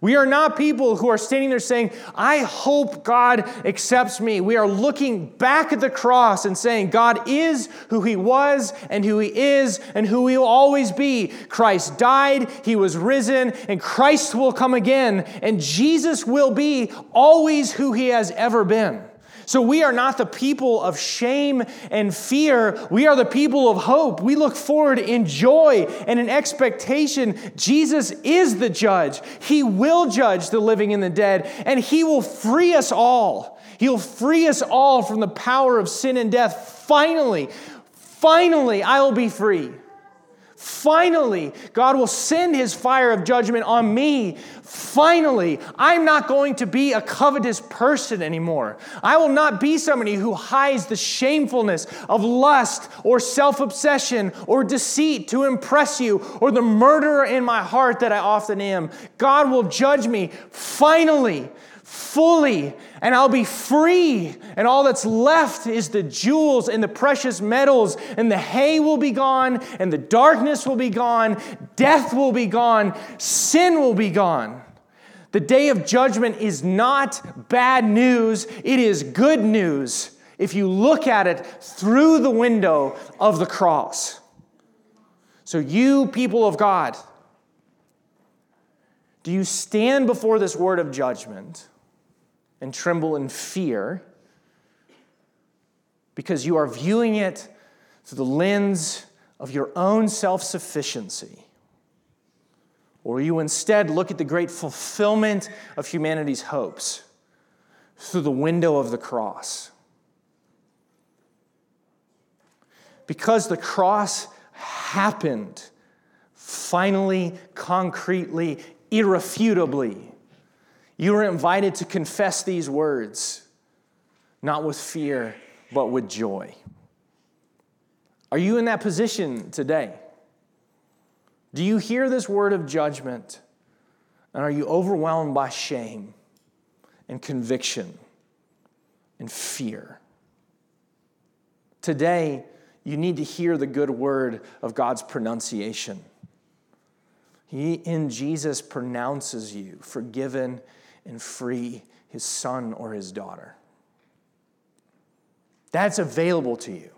We 0.00 0.14
are 0.14 0.26
not 0.26 0.56
people 0.56 0.96
who 0.96 1.08
are 1.08 1.18
standing 1.18 1.50
there 1.50 1.58
saying, 1.58 1.90
I 2.14 2.38
hope 2.38 3.02
God 3.02 3.40
accepts 3.64 4.20
me. 4.20 4.40
We 4.40 4.56
are 4.56 4.68
looking 4.68 5.26
back 5.26 5.72
at 5.72 5.80
the 5.80 5.90
cross 5.90 6.44
and 6.44 6.56
saying, 6.56 6.90
God 6.90 7.26
is 7.26 7.68
who 7.90 8.02
He 8.02 8.14
was 8.14 8.72
and 8.90 9.04
who 9.04 9.18
He 9.18 9.36
is 9.36 9.80
and 9.94 10.06
who 10.06 10.28
He 10.28 10.38
will 10.38 10.44
always 10.44 10.92
be. 10.92 11.32
Christ 11.48 11.98
died, 11.98 12.48
He 12.64 12.76
was 12.76 12.96
risen, 12.96 13.50
and 13.68 13.80
Christ 13.80 14.34
will 14.34 14.52
come 14.52 14.74
again, 14.74 15.20
and 15.42 15.60
Jesus 15.60 16.24
will 16.24 16.52
be 16.52 16.92
always 17.12 17.72
who 17.72 17.92
He 17.92 18.08
has 18.08 18.30
ever 18.32 18.64
been. 18.64 19.07
So 19.48 19.62
we 19.62 19.82
are 19.82 19.92
not 19.92 20.18
the 20.18 20.26
people 20.26 20.82
of 20.82 21.00
shame 21.00 21.62
and 21.90 22.14
fear. 22.14 22.86
We 22.90 23.06
are 23.06 23.16
the 23.16 23.24
people 23.24 23.70
of 23.70 23.78
hope. 23.78 24.20
We 24.20 24.36
look 24.36 24.54
forward 24.54 24.98
in 24.98 25.24
joy 25.24 25.86
and 26.06 26.20
in 26.20 26.28
expectation. 26.28 27.34
Jesus 27.56 28.10
is 28.10 28.58
the 28.58 28.68
judge. 28.68 29.22
He 29.40 29.62
will 29.62 30.10
judge 30.10 30.50
the 30.50 30.60
living 30.60 30.92
and 30.92 31.02
the 31.02 31.08
dead, 31.08 31.50
and 31.64 31.80
He 31.80 32.04
will 32.04 32.20
free 32.20 32.74
us 32.74 32.92
all. 32.92 33.58
He'll 33.78 33.96
free 33.96 34.46
us 34.48 34.60
all 34.60 35.02
from 35.02 35.20
the 35.20 35.28
power 35.28 35.78
of 35.78 35.88
sin 35.88 36.18
and 36.18 36.30
death. 36.30 36.84
Finally, 36.86 37.48
finally, 37.94 38.82
I 38.82 39.00
will 39.00 39.12
be 39.12 39.30
free. 39.30 39.72
Finally, 40.58 41.52
God 41.72 41.96
will 41.96 42.08
send 42.08 42.56
his 42.56 42.74
fire 42.74 43.12
of 43.12 43.22
judgment 43.22 43.62
on 43.62 43.94
me. 43.94 44.36
Finally, 44.62 45.60
I'm 45.76 46.04
not 46.04 46.26
going 46.26 46.56
to 46.56 46.66
be 46.66 46.94
a 46.94 47.00
covetous 47.00 47.60
person 47.60 48.22
anymore. 48.22 48.76
I 49.00 49.18
will 49.18 49.28
not 49.28 49.60
be 49.60 49.78
somebody 49.78 50.16
who 50.16 50.34
hides 50.34 50.86
the 50.86 50.96
shamefulness 50.96 51.86
of 52.08 52.24
lust 52.24 52.90
or 53.04 53.20
self 53.20 53.60
obsession 53.60 54.32
or 54.48 54.64
deceit 54.64 55.28
to 55.28 55.44
impress 55.44 56.00
you 56.00 56.18
or 56.40 56.50
the 56.50 56.60
murderer 56.60 57.24
in 57.24 57.44
my 57.44 57.62
heart 57.62 58.00
that 58.00 58.10
I 58.10 58.18
often 58.18 58.60
am. 58.60 58.90
God 59.16 59.52
will 59.52 59.62
judge 59.62 60.08
me 60.08 60.32
finally 60.50 61.48
fully, 61.88 62.74
and 63.00 63.14
I'll 63.14 63.30
be 63.30 63.44
free. 63.44 64.36
And 64.56 64.68
all 64.68 64.84
that's 64.84 65.06
left 65.06 65.66
is 65.66 65.88
the 65.88 66.02
jewels 66.02 66.68
and 66.68 66.82
the 66.82 66.88
precious 66.88 67.40
metals, 67.40 67.96
and 68.18 68.30
the 68.30 68.36
hay 68.36 68.78
will 68.78 68.98
be 68.98 69.10
gone, 69.10 69.64
and 69.78 69.90
the 69.90 69.98
darkness 69.98 70.66
will 70.66 70.76
be 70.76 70.90
gone, 70.90 71.40
death 71.76 72.12
will 72.12 72.32
be 72.32 72.44
gone, 72.44 72.94
sin 73.16 73.80
will 73.80 73.94
be 73.94 74.10
gone. 74.10 74.62
The 75.32 75.40
day 75.40 75.70
of 75.70 75.86
judgment 75.86 76.36
is 76.36 76.62
not 76.62 77.48
bad 77.48 77.86
news, 77.86 78.44
it 78.44 78.78
is 78.78 79.02
good 79.02 79.40
news 79.40 80.10
if 80.36 80.54
you 80.54 80.68
look 80.68 81.06
at 81.06 81.26
it 81.26 81.44
through 81.46 82.20
the 82.20 82.30
window 82.30 82.96
of 83.18 83.38
the 83.38 83.46
cross. 83.46 84.20
So, 85.44 85.58
you 85.58 86.06
people 86.08 86.46
of 86.46 86.58
God, 86.58 86.98
do 89.22 89.32
you 89.32 89.44
stand 89.44 90.06
before 90.06 90.38
this 90.38 90.54
word 90.54 90.78
of 90.78 90.90
judgment? 90.90 91.68
And 92.60 92.74
tremble 92.74 93.16
in 93.16 93.28
fear 93.28 94.02
because 96.14 96.44
you 96.44 96.56
are 96.56 96.66
viewing 96.66 97.14
it 97.14 97.48
through 98.04 98.16
the 98.16 98.24
lens 98.24 99.06
of 99.38 99.50
your 99.50 99.70
own 99.76 100.08
self 100.08 100.42
sufficiency? 100.42 101.44
Or 103.04 103.20
you 103.20 103.38
instead 103.38 103.88
look 103.88 104.10
at 104.10 104.18
the 104.18 104.24
great 104.24 104.50
fulfillment 104.50 105.48
of 105.76 105.86
humanity's 105.86 106.42
hopes 106.42 107.04
through 107.96 108.22
the 108.22 108.30
window 108.30 108.76
of 108.76 108.90
the 108.90 108.98
cross? 108.98 109.70
Because 113.06 113.48
the 113.48 113.56
cross 113.56 114.26
happened 114.52 115.62
finally, 116.34 117.38
concretely, 117.54 118.58
irrefutably 118.90 120.07
you 120.98 121.14
are 121.14 121.24
invited 121.24 121.76
to 121.76 121.84
confess 121.84 122.42
these 122.42 122.68
words, 122.68 123.46
not 124.42 124.64
with 124.64 124.78
fear, 124.78 125.34
but 125.72 125.86
with 125.86 126.08
joy. 126.08 126.54
Are 128.30 128.38
you 128.38 128.58
in 128.58 128.66
that 128.66 128.80
position 128.80 129.50
today? 129.50 129.94
Do 131.54 131.64
you 131.64 131.78
hear 131.78 132.10
this 132.10 132.28
word 132.28 132.52
of 132.52 132.66
judgment? 132.66 133.40
And 134.34 134.42
are 134.42 134.50
you 134.50 134.66
overwhelmed 134.66 135.34
by 135.34 135.48
shame 135.48 136.14
and 137.08 137.22
conviction 137.22 137.96
and 139.18 139.30
fear? 139.30 140.00
Today, 141.80 142.44
you 142.84 142.96
need 142.96 143.16
to 143.16 143.24
hear 143.24 143.56
the 143.56 143.66
good 143.66 143.90
word 143.90 144.42
of 144.62 144.74
God's 144.74 145.02
pronunciation. 145.02 146.04
He 147.46 147.74
in 147.74 148.10
Jesus 148.10 148.60
pronounces 148.60 149.54
you 149.54 149.78
forgiven 149.80 150.60
and 151.08 151.20
free 151.20 151.82
his 152.08 152.22
son 152.22 152.72
or 152.74 152.92
his 152.92 153.10
daughter. 153.10 153.56
That's 155.72 155.98
available 155.98 156.56
to 156.58 156.72
you. 156.72 156.90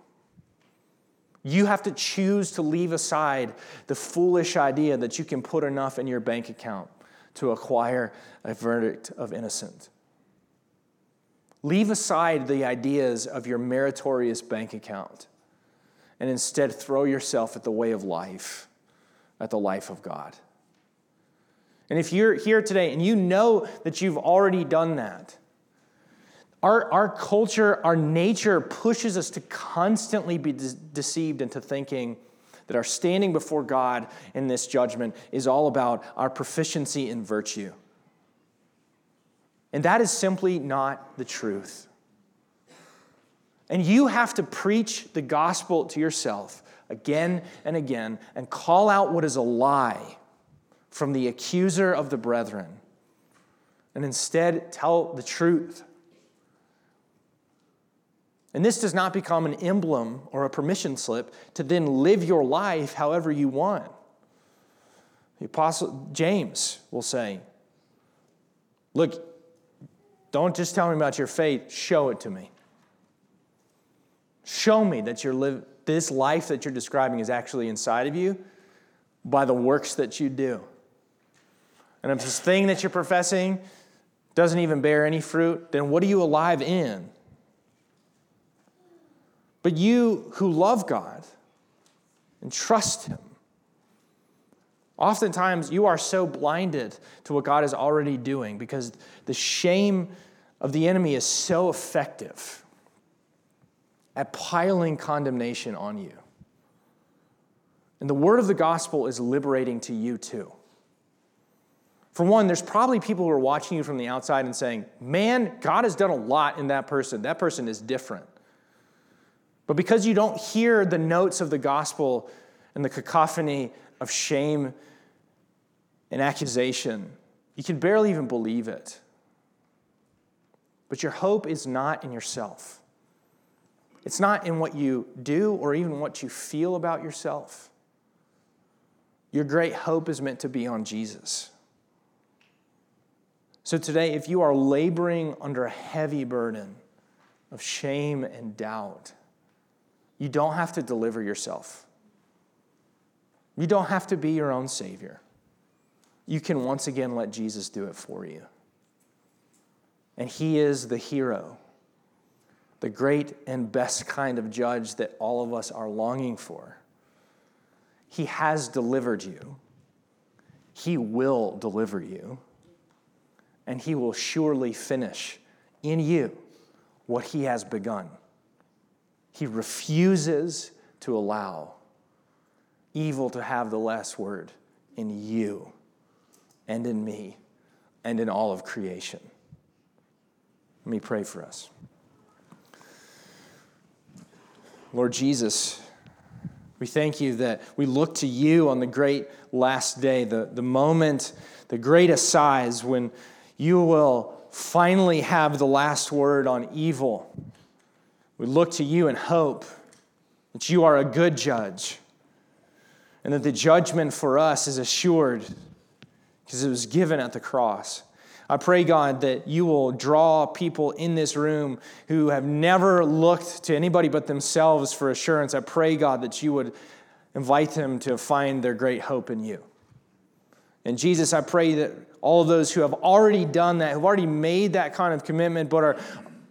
You 1.42 1.66
have 1.66 1.82
to 1.84 1.92
choose 1.92 2.52
to 2.52 2.62
leave 2.62 2.92
aside 2.92 3.54
the 3.86 3.94
foolish 3.94 4.56
idea 4.56 4.96
that 4.98 5.18
you 5.18 5.24
can 5.24 5.42
put 5.42 5.64
enough 5.64 5.98
in 5.98 6.06
your 6.06 6.20
bank 6.20 6.50
account 6.50 6.88
to 7.34 7.52
acquire 7.52 8.12
a 8.44 8.52
verdict 8.52 9.10
of 9.16 9.32
innocent. 9.32 9.88
Leave 11.62 11.90
aside 11.90 12.46
the 12.46 12.64
ideas 12.64 13.26
of 13.26 13.46
your 13.46 13.58
meritorious 13.58 14.42
bank 14.42 14.74
account 14.74 15.28
and 16.18 16.28
instead 16.28 16.74
throw 16.74 17.04
yourself 17.04 17.56
at 17.56 17.64
the 17.64 17.70
way 17.70 17.92
of 17.92 18.04
life, 18.04 18.68
at 19.38 19.50
the 19.50 19.58
life 19.58 19.88
of 19.88 20.02
God. 20.02 20.36
And 21.90 21.98
if 21.98 22.12
you're 22.12 22.34
here 22.34 22.62
today 22.62 22.92
and 22.92 23.04
you 23.04 23.16
know 23.16 23.66
that 23.82 24.00
you've 24.00 24.16
already 24.16 24.64
done 24.64 24.96
that, 24.96 25.36
our, 26.62 26.90
our 26.92 27.08
culture, 27.08 27.84
our 27.84 27.96
nature 27.96 28.60
pushes 28.60 29.16
us 29.18 29.30
to 29.30 29.40
constantly 29.40 30.38
be 30.38 30.52
de- 30.52 30.74
deceived 30.92 31.42
into 31.42 31.60
thinking 31.60 32.16
that 32.68 32.76
our 32.76 32.84
standing 32.84 33.32
before 33.32 33.64
God 33.64 34.06
in 34.34 34.46
this 34.46 34.68
judgment 34.68 35.16
is 35.32 35.48
all 35.48 35.66
about 35.66 36.04
our 36.16 36.30
proficiency 36.30 37.10
in 37.10 37.24
virtue. 37.24 37.72
And 39.72 39.84
that 39.84 40.00
is 40.00 40.10
simply 40.10 40.58
not 40.58 41.16
the 41.16 41.24
truth. 41.24 41.88
And 43.68 43.84
you 43.84 44.08
have 44.08 44.34
to 44.34 44.42
preach 44.42 45.12
the 45.12 45.22
gospel 45.22 45.86
to 45.86 46.00
yourself 46.00 46.62
again 46.88 47.42
and 47.64 47.76
again 47.76 48.18
and 48.34 48.48
call 48.50 48.88
out 48.88 49.12
what 49.12 49.24
is 49.24 49.36
a 49.36 49.42
lie 49.42 50.16
from 50.90 51.12
the 51.12 51.28
accuser 51.28 51.92
of 51.92 52.10
the 52.10 52.16
brethren 52.16 52.66
and 53.94 54.04
instead 54.04 54.72
tell 54.72 55.12
the 55.12 55.22
truth. 55.22 55.82
And 58.52 58.64
this 58.64 58.80
does 58.80 58.94
not 58.94 59.12
become 59.12 59.46
an 59.46 59.54
emblem 59.54 60.22
or 60.32 60.44
a 60.44 60.50
permission 60.50 60.96
slip 60.96 61.34
to 61.54 61.62
then 61.62 61.86
live 61.86 62.24
your 62.24 62.44
life 62.44 62.94
however 62.94 63.30
you 63.30 63.48
want. 63.48 63.90
The 65.38 65.46
Apostle 65.46 66.08
James 66.12 66.80
will 66.90 67.02
say, 67.02 67.40
Look, 68.92 69.24
don't 70.32 70.54
just 70.54 70.74
tell 70.74 70.88
me 70.90 70.96
about 70.96 71.16
your 71.16 71.28
faith, 71.28 71.72
show 71.72 72.10
it 72.10 72.20
to 72.20 72.30
me. 72.30 72.50
Show 74.44 74.84
me 74.84 75.00
that 75.02 75.22
you 75.22 75.32
live, 75.32 75.64
this 75.84 76.10
life 76.10 76.48
that 76.48 76.64
you're 76.64 76.74
describing 76.74 77.20
is 77.20 77.30
actually 77.30 77.68
inside 77.68 78.08
of 78.08 78.16
you 78.16 78.36
by 79.24 79.44
the 79.44 79.54
works 79.54 79.94
that 79.94 80.18
you 80.18 80.28
do. 80.28 80.60
And 82.02 82.12
if 82.12 82.18
this 82.20 82.40
thing 82.40 82.66
that 82.68 82.82
you're 82.82 82.90
professing 82.90 83.60
doesn't 84.34 84.58
even 84.58 84.80
bear 84.80 85.04
any 85.04 85.20
fruit, 85.20 85.72
then 85.72 85.90
what 85.90 86.02
are 86.02 86.06
you 86.06 86.22
alive 86.22 86.62
in? 86.62 87.08
But 89.62 89.76
you 89.76 90.30
who 90.36 90.50
love 90.50 90.86
God 90.86 91.26
and 92.40 92.50
trust 92.50 93.06
Him, 93.06 93.18
oftentimes 94.96 95.70
you 95.70 95.86
are 95.86 95.98
so 95.98 96.26
blinded 96.26 96.96
to 97.24 97.34
what 97.34 97.44
God 97.44 97.64
is 97.64 97.74
already 97.74 98.16
doing 98.16 98.56
because 98.56 98.92
the 99.26 99.34
shame 99.34 100.08
of 100.60 100.72
the 100.72 100.88
enemy 100.88 101.14
is 101.14 101.24
so 101.24 101.68
effective 101.68 102.64
at 104.16 104.32
piling 104.32 104.96
condemnation 104.96 105.74
on 105.74 105.98
you. 105.98 106.12
And 108.00 108.08
the 108.08 108.14
word 108.14 108.38
of 108.38 108.46
the 108.46 108.54
gospel 108.54 109.06
is 109.06 109.20
liberating 109.20 109.80
to 109.80 109.94
you 109.94 110.16
too. 110.16 110.50
For 112.12 112.24
one, 112.24 112.46
there's 112.46 112.62
probably 112.62 113.00
people 113.00 113.24
who 113.24 113.30
are 113.30 113.38
watching 113.38 113.76
you 113.76 113.84
from 113.84 113.96
the 113.96 114.08
outside 114.08 114.44
and 114.44 114.54
saying, 114.54 114.84
Man, 115.00 115.56
God 115.60 115.84
has 115.84 115.94
done 115.94 116.10
a 116.10 116.16
lot 116.16 116.58
in 116.58 116.68
that 116.68 116.86
person. 116.86 117.22
That 117.22 117.38
person 117.38 117.68
is 117.68 117.80
different. 117.80 118.26
But 119.66 119.76
because 119.76 120.04
you 120.04 120.14
don't 120.14 120.36
hear 120.36 120.84
the 120.84 120.98
notes 120.98 121.40
of 121.40 121.50
the 121.50 121.58
gospel 121.58 122.28
and 122.74 122.84
the 122.84 122.88
cacophony 122.88 123.70
of 124.00 124.10
shame 124.10 124.74
and 126.10 126.20
accusation, 126.20 127.12
you 127.54 127.62
can 127.62 127.78
barely 127.78 128.10
even 128.10 128.26
believe 128.26 128.66
it. 128.66 128.98
But 130.88 131.04
your 131.04 131.12
hope 131.12 131.46
is 131.46 131.68
not 131.68 132.02
in 132.02 132.10
yourself. 132.10 132.80
It's 134.04 134.18
not 134.18 134.46
in 134.46 134.58
what 134.58 134.74
you 134.74 135.06
do 135.22 135.52
or 135.52 135.74
even 135.74 136.00
what 136.00 136.22
you 136.22 136.28
feel 136.28 136.74
about 136.74 137.02
yourself. 137.04 137.70
Your 139.30 139.44
great 139.44 139.72
hope 139.72 140.08
is 140.08 140.20
meant 140.20 140.40
to 140.40 140.48
be 140.48 140.66
on 140.66 140.84
Jesus. 140.84 141.50
So 143.64 143.78
today, 143.78 144.12
if 144.14 144.28
you 144.28 144.40
are 144.42 144.54
laboring 144.54 145.36
under 145.40 145.64
a 145.64 145.70
heavy 145.70 146.24
burden 146.24 146.76
of 147.50 147.60
shame 147.60 148.24
and 148.24 148.56
doubt, 148.56 149.12
you 150.18 150.28
don't 150.28 150.54
have 150.54 150.72
to 150.74 150.82
deliver 150.82 151.22
yourself. 151.22 151.86
You 153.56 153.66
don't 153.66 153.86
have 153.86 154.06
to 154.08 154.16
be 154.16 154.32
your 154.32 154.52
own 154.52 154.68
Savior. 154.68 155.20
You 156.26 156.40
can 156.40 156.64
once 156.64 156.86
again 156.86 157.14
let 157.14 157.30
Jesus 157.30 157.68
do 157.68 157.84
it 157.84 157.96
for 157.96 158.24
you. 158.24 158.42
And 160.16 160.28
He 160.28 160.58
is 160.58 160.88
the 160.88 160.96
hero, 160.96 161.58
the 162.80 162.88
great 162.88 163.34
and 163.46 163.70
best 163.70 164.06
kind 164.06 164.38
of 164.38 164.50
judge 164.50 164.94
that 164.96 165.16
all 165.18 165.42
of 165.42 165.52
us 165.52 165.70
are 165.70 165.88
longing 165.88 166.36
for. 166.36 166.76
He 168.08 168.26
has 168.26 168.68
delivered 168.68 169.22
you, 169.22 169.56
He 170.72 170.96
will 170.96 171.56
deliver 171.58 172.00
you, 172.00 172.38
and 173.66 173.80
He 173.80 173.94
will 173.94 174.12
surely 174.12 174.72
finish 174.72 175.38
in 175.82 176.00
you 176.00 176.36
what 177.06 177.24
He 177.24 177.44
has 177.44 177.64
begun. 177.64 178.08
He 179.32 179.46
refuses 179.46 180.70
to 181.00 181.16
allow 181.16 181.74
evil 182.94 183.30
to 183.30 183.42
have 183.42 183.70
the 183.70 183.78
last 183.78 184.18
word 184.18 184.52
in 184.96 185.26
you 185.26 185.72
and 186.68 186.86
in 186.86 187.04
me 187.04 187.36
and 188.04 188.20
in 188.20 188.28
all 188.28 188.52
of 188.52 188.64
creation. 188.64 189.20
Let 190.84 190.90
me 190.90 191.00
pray 191.00 191.22
for 191.22 191.42
us. 191.42 191.70
Lord 194.92 195.12
Jesus, 195.12 195.80
we 196.80 196.86
thank 196.86 197.20
you 197.20 197.36
that 197.36 197.62
we 197.76 197.86
look 197.86 198.16
to 198.16 198.26
you 198.26 198.68
on 198.70 198.80
the 198.80 198.86
great 198.86 199.28
last 199.52 200.00
day, 200.00 200.24
the, 200.24 200.48
the 200.52 200.62
moment, 200.62 201.32
the 201.68 201.78
great 201.78 202.10
assize 202.10 202.82
when 202.82 203.12
you 203.60 203.78
will 203.82 204.40
finally 204.50 205.20
have 205.20 205.58
the 205.58 205.66
last 205.66 206.10
word 206.10 206.46
on 206.46 206.66
evil. 206.72 207.30
We 208.38 208.46
look 208.46 208.70
to 208.72 208.84
you 208.84 209.08
and 209.08 209.18
hope 209.18 209.66
that 210.54 210.70
you 210.70 210.84
are 210.84 210.96
a 210.96 211.04
good 211.04 211.36
judge 211.36 211.98
and 213.22 213.34
that 213.34 213.42
the 213.42 213.52
judgment 213.52 214.14
for 214.14 214.38
us 214.38 214.66
is 214.66 214.78
assured 214.78 215.44
because 216.46 216.64
it 216.64 216.70
was 216.70 216.86
given 216.86 217.20
at 217.20 217.34
the 217.34 217.40
cross. 217.40 218.02
I 218.48 218.56
pray, 218.56 218.82
God, 218.82 219.20
that 219.20 219.46
you 219.46 219.66
will 219.66 219.92
draw 219.92 220.46
people 220.46 220.92
in 220.92 221.14
this 221.14 221.36
room 221.36 221.80
who 222.08 222.30
have 222.30 222.44
never 222.44 223.04
looked 223.04 223.64
to 223.64 223.76
anybody 223.76 224.08
but 224.08 224.26
themselves 224.26 224.94
for 224.94 225.10
assurance. 225.10 225.52
I 225.52 225.60
pray, 225.60 225.98
God, 225.98 226.22
that 226.22 226.42
you 226.42 226.54
would 226.54 226.72
invite 227.34 227.72
them 227.72 227.98
to 228.00 228.16
find 228.16 228.64
their 228.64 228.72
great 228.72 229.02
hope 229.02 229.28
in 229.28 229.44
you. 229.44 229.62
And 230.86 230.96
Jesus, 230.96 231.34
I 231.34 231.42
pray 231.42 231.74
that 231.74 231.92
all 232.20 232.42
of 232.42 232.48
those 232.48 232.72
who 232.72 232.80
have 232.82 232.92
already 232.94 233.44
done 233.44 233.78
that, 233.78 233.92
who've 233.92 234.04
already 234.04 234.26
made 234.26 234.74
that 234.74 234.94
kind 234.94 235.14
of 235.14 235.24
commitment, 235.24 235.70
but 235.70 235.84
are 235.84 235.96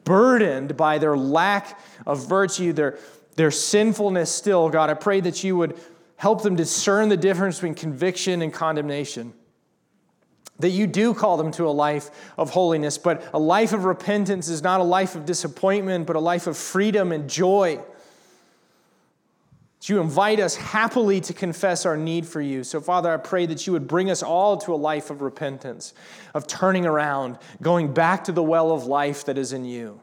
burdened 0.03 0.75
by 0.75 0.97
their 0.97 1.17
lack 1.17 1.79
of 2.07 2.27
virtue, 2.27 2.73
their, 2.73 2.97
their 3.35 3.51
sinfulness 3.51 4.33
still, 4.33 4.69
God, 4.69 4.89
I 4.89 4.95
pray 4.95 5.21
that 5.21 5.43
you 5.43 5.55
would 5.57 5.79
help 6.15 6.43
them 6.43 6.55
discern 6.55 7.09
the 7.09 7.17
difference 7.17 7.57
between 7.57 7.75
conviction 7.75 8.41
and 8.41 8.53
condemnation 8.53 9.33
that 10.59 10.69
you 10.69 10.87
do 10.87 11.13
call 11.13 11.37
them 11.37 11.51
to 11.51 11.67
a 11.67 11.71
life 11.71 12.11
of 12.37 12.49
holiness, 12.51 12.97
but 12.97 13.27
a 13.33 13.39
life 13.39 13.73
of 13.73 13.85
repentance 13.85 14.49
is 14.49 14.61
not 14.61 14.81
a 14.81 14.83
life 14.83 15.15
of 15.15 15.25
disappointment, 15.25 16.05
but 16.05 16.15
a 16.15 16.19
life 16.19 16.47
of 16.47 16.57
freedom 16.57 17.11
and 17.11 17.29
joy. 17.29 17.79
You 19.87 20.01
invite 20.01 20.41
us 20.41 20.55
happily 20.55 21.21
to 21.21 21.33
confess 21.33 21.85
our 21.85 21.95
need 21.95 22.27
for 22.27 22.41
you. 22.41 22.65
So, 22.65 22.81
Father, 22.81 23.13
I 23.13 23.17
pray 23.17 23.45
that 23.45 23.65
you 23.65 23.73
would 23.73 23.87
bring 23.87 24.11
us 24.11 24.21
all 24.21 24.57
to 24.57 24.73
a 24.73 24.75
life 24.75 25.09
of 25.09 25.21
repentance, 25.21 25.93
of 26.33 26.47
turning 26.47 26.85
around, 26.85 27.37
going 27.61 27.93
back 27.93 28.25
to 28.25 28.33
the 28.33 28.43
well 28.43 28.71
of 28.71 28.85
life 28.85 29.25
that 29.25 29.37
is 29.37 29.53
in 29.53 29.63
you. 29.63 30.01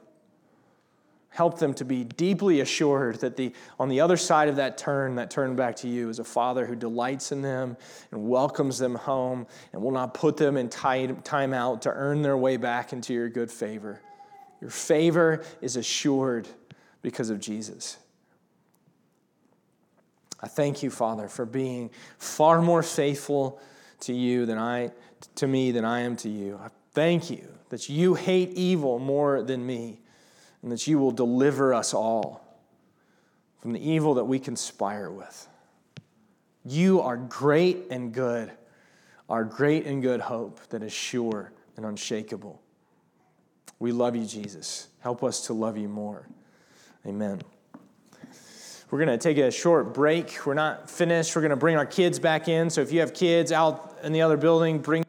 Help 1.29 1.59
them 1.59 1.75
to 1.75 1.85
be 1.85 2.03
deeply 2.03 2.61
assured 2.61 3.21
that 3.21 3.37
the, 3.37 3.53
on 3.79 3.91
the 3.91 4.01
other 4.01 4.17
side 4.17 4.49
of 4.49 4.57
that 4.57 4.79
turn, 4.79 5.17
that 5.17 5.31
turn 5.31 5.55
back 5.55 5.77
to 5.77 5.89
you, 5.89 6.09
is 6.09 6.19
a 6.19 6.25
Father 6.25 6.65
who 6.65 6.75
delights 6.75 7.31
in 7.31 7.43
them 7.43 7.77
and 8.11 8.27
welcomes 8.27 8.79
them 8.79 8.95
home 8.95 9.47
and 9.75 9.83
will 9.83 9.91
not 9.91 10.15
put 10.15 10.39
them 10.39 10.57
in 10.57 10.71
time 10.71 11.53
out 11.53 11.83
to 11.83 11.91
earn 11.91 12.23
their 12.23 12.39
way 12.39 12.57
back 12.57 12.95
into 12.95 13.13
your 13.13 13.29
good 13.29 13.51
favor. 13.51 14.01
Your 14.63 14.71
favor 14.71 15.45
is 15.61 15.77
assured 15.77 16.49
because 17.03 17.29
of 17.29 17.39
Jesus. 17.39 17.99
I 20.41 20.49
thank 20.49 20.83
you, 20.83 20.91
Father, 20.91 21.29
for 21.29 21.47
being 21.47 21.91
far 22.19 22.61
more 22.61 22.83
faithful 22.83 23.61
to 24.01 24.13
you 24.13 24.47
than 24.47 24.59
I 24.59 24.93
to 25.37 25.47
me 25.47 25.71
than 25.71 25.85
I 25.85 26.01
am 26.01 26.17
to 26.17 26.29
you. 26.29 26.61
I 26.63 26.69
thank 26.93 27.31
you 27.31 27.49
that 27.71 27.89
you 27.89 28.15
hate 28.15 28.51
evil 28.51 28.99
more 28.99 29.43
than 29.43 29.67
me 29.67 30.01
and 30.63 30.71
that 30.71 30.87
you 30.87 30.99
will 30.99 31.11
deliver 31.11 31.73
us 31.73 31.95
all 31.95 32.47
from 33.61 33.73
the 33.73 33.91
evil 33.91 34.15
that 34.15 34.25
we 34.25 34.39
conspire 34.39 35.11
with. 35.11 35.49
You 36.65 37.01
are 37.01 37.17
great 37.17 37.87
and 37.91 38.13
good, 38.13 38.53
our 39.29 39.45
great 39.45 39.87
and 39.87 40.03
good 40.03 40.21
hope 40.21 40.61
that 40.69 40.83
is 40.83 40.93
sure 40.93 41.53
and 41.77 41.87
unshakable. 41.87 42.61
We 43.79 43.93
love 43.93 44.17
you, 44.17 44.25
Jesus. 44.25 44.89
Help 45.01 45.23
us 45.23 45.47
to 45.47 45.53
love 45.53 45.77
you 45.77 45.89
more. 45.89 46.27
Amen. 47.07 47.43
We're 48.91 49.05
going 49.05 49.19
to 49.19 49.19
take 49.19 49.39
a 49.39 49.51
short 49.51 49.95
break. 49.95 50.47
We're 50.47 50.55
not 50.55 50.89
finished. 50.89 51.35
We're 51.35 51.43
going 51.43 51.51
to 51.51 51.57
bring 51.57 51.77
our 51.77 51.87
kids 51.87 52.19
back 52.19 52.49
in. 52.49 52.71
So 52.71 52.83
if 52.83 52.93
you 52.93 53.01
have 53.01 53.15
kids 53.15 53.51
out 53.51 53.99
in 54.03 54.13
the 54.13 54.23
other 54.23 54.37
building, 54.37 54.79
bring 54.79 55.06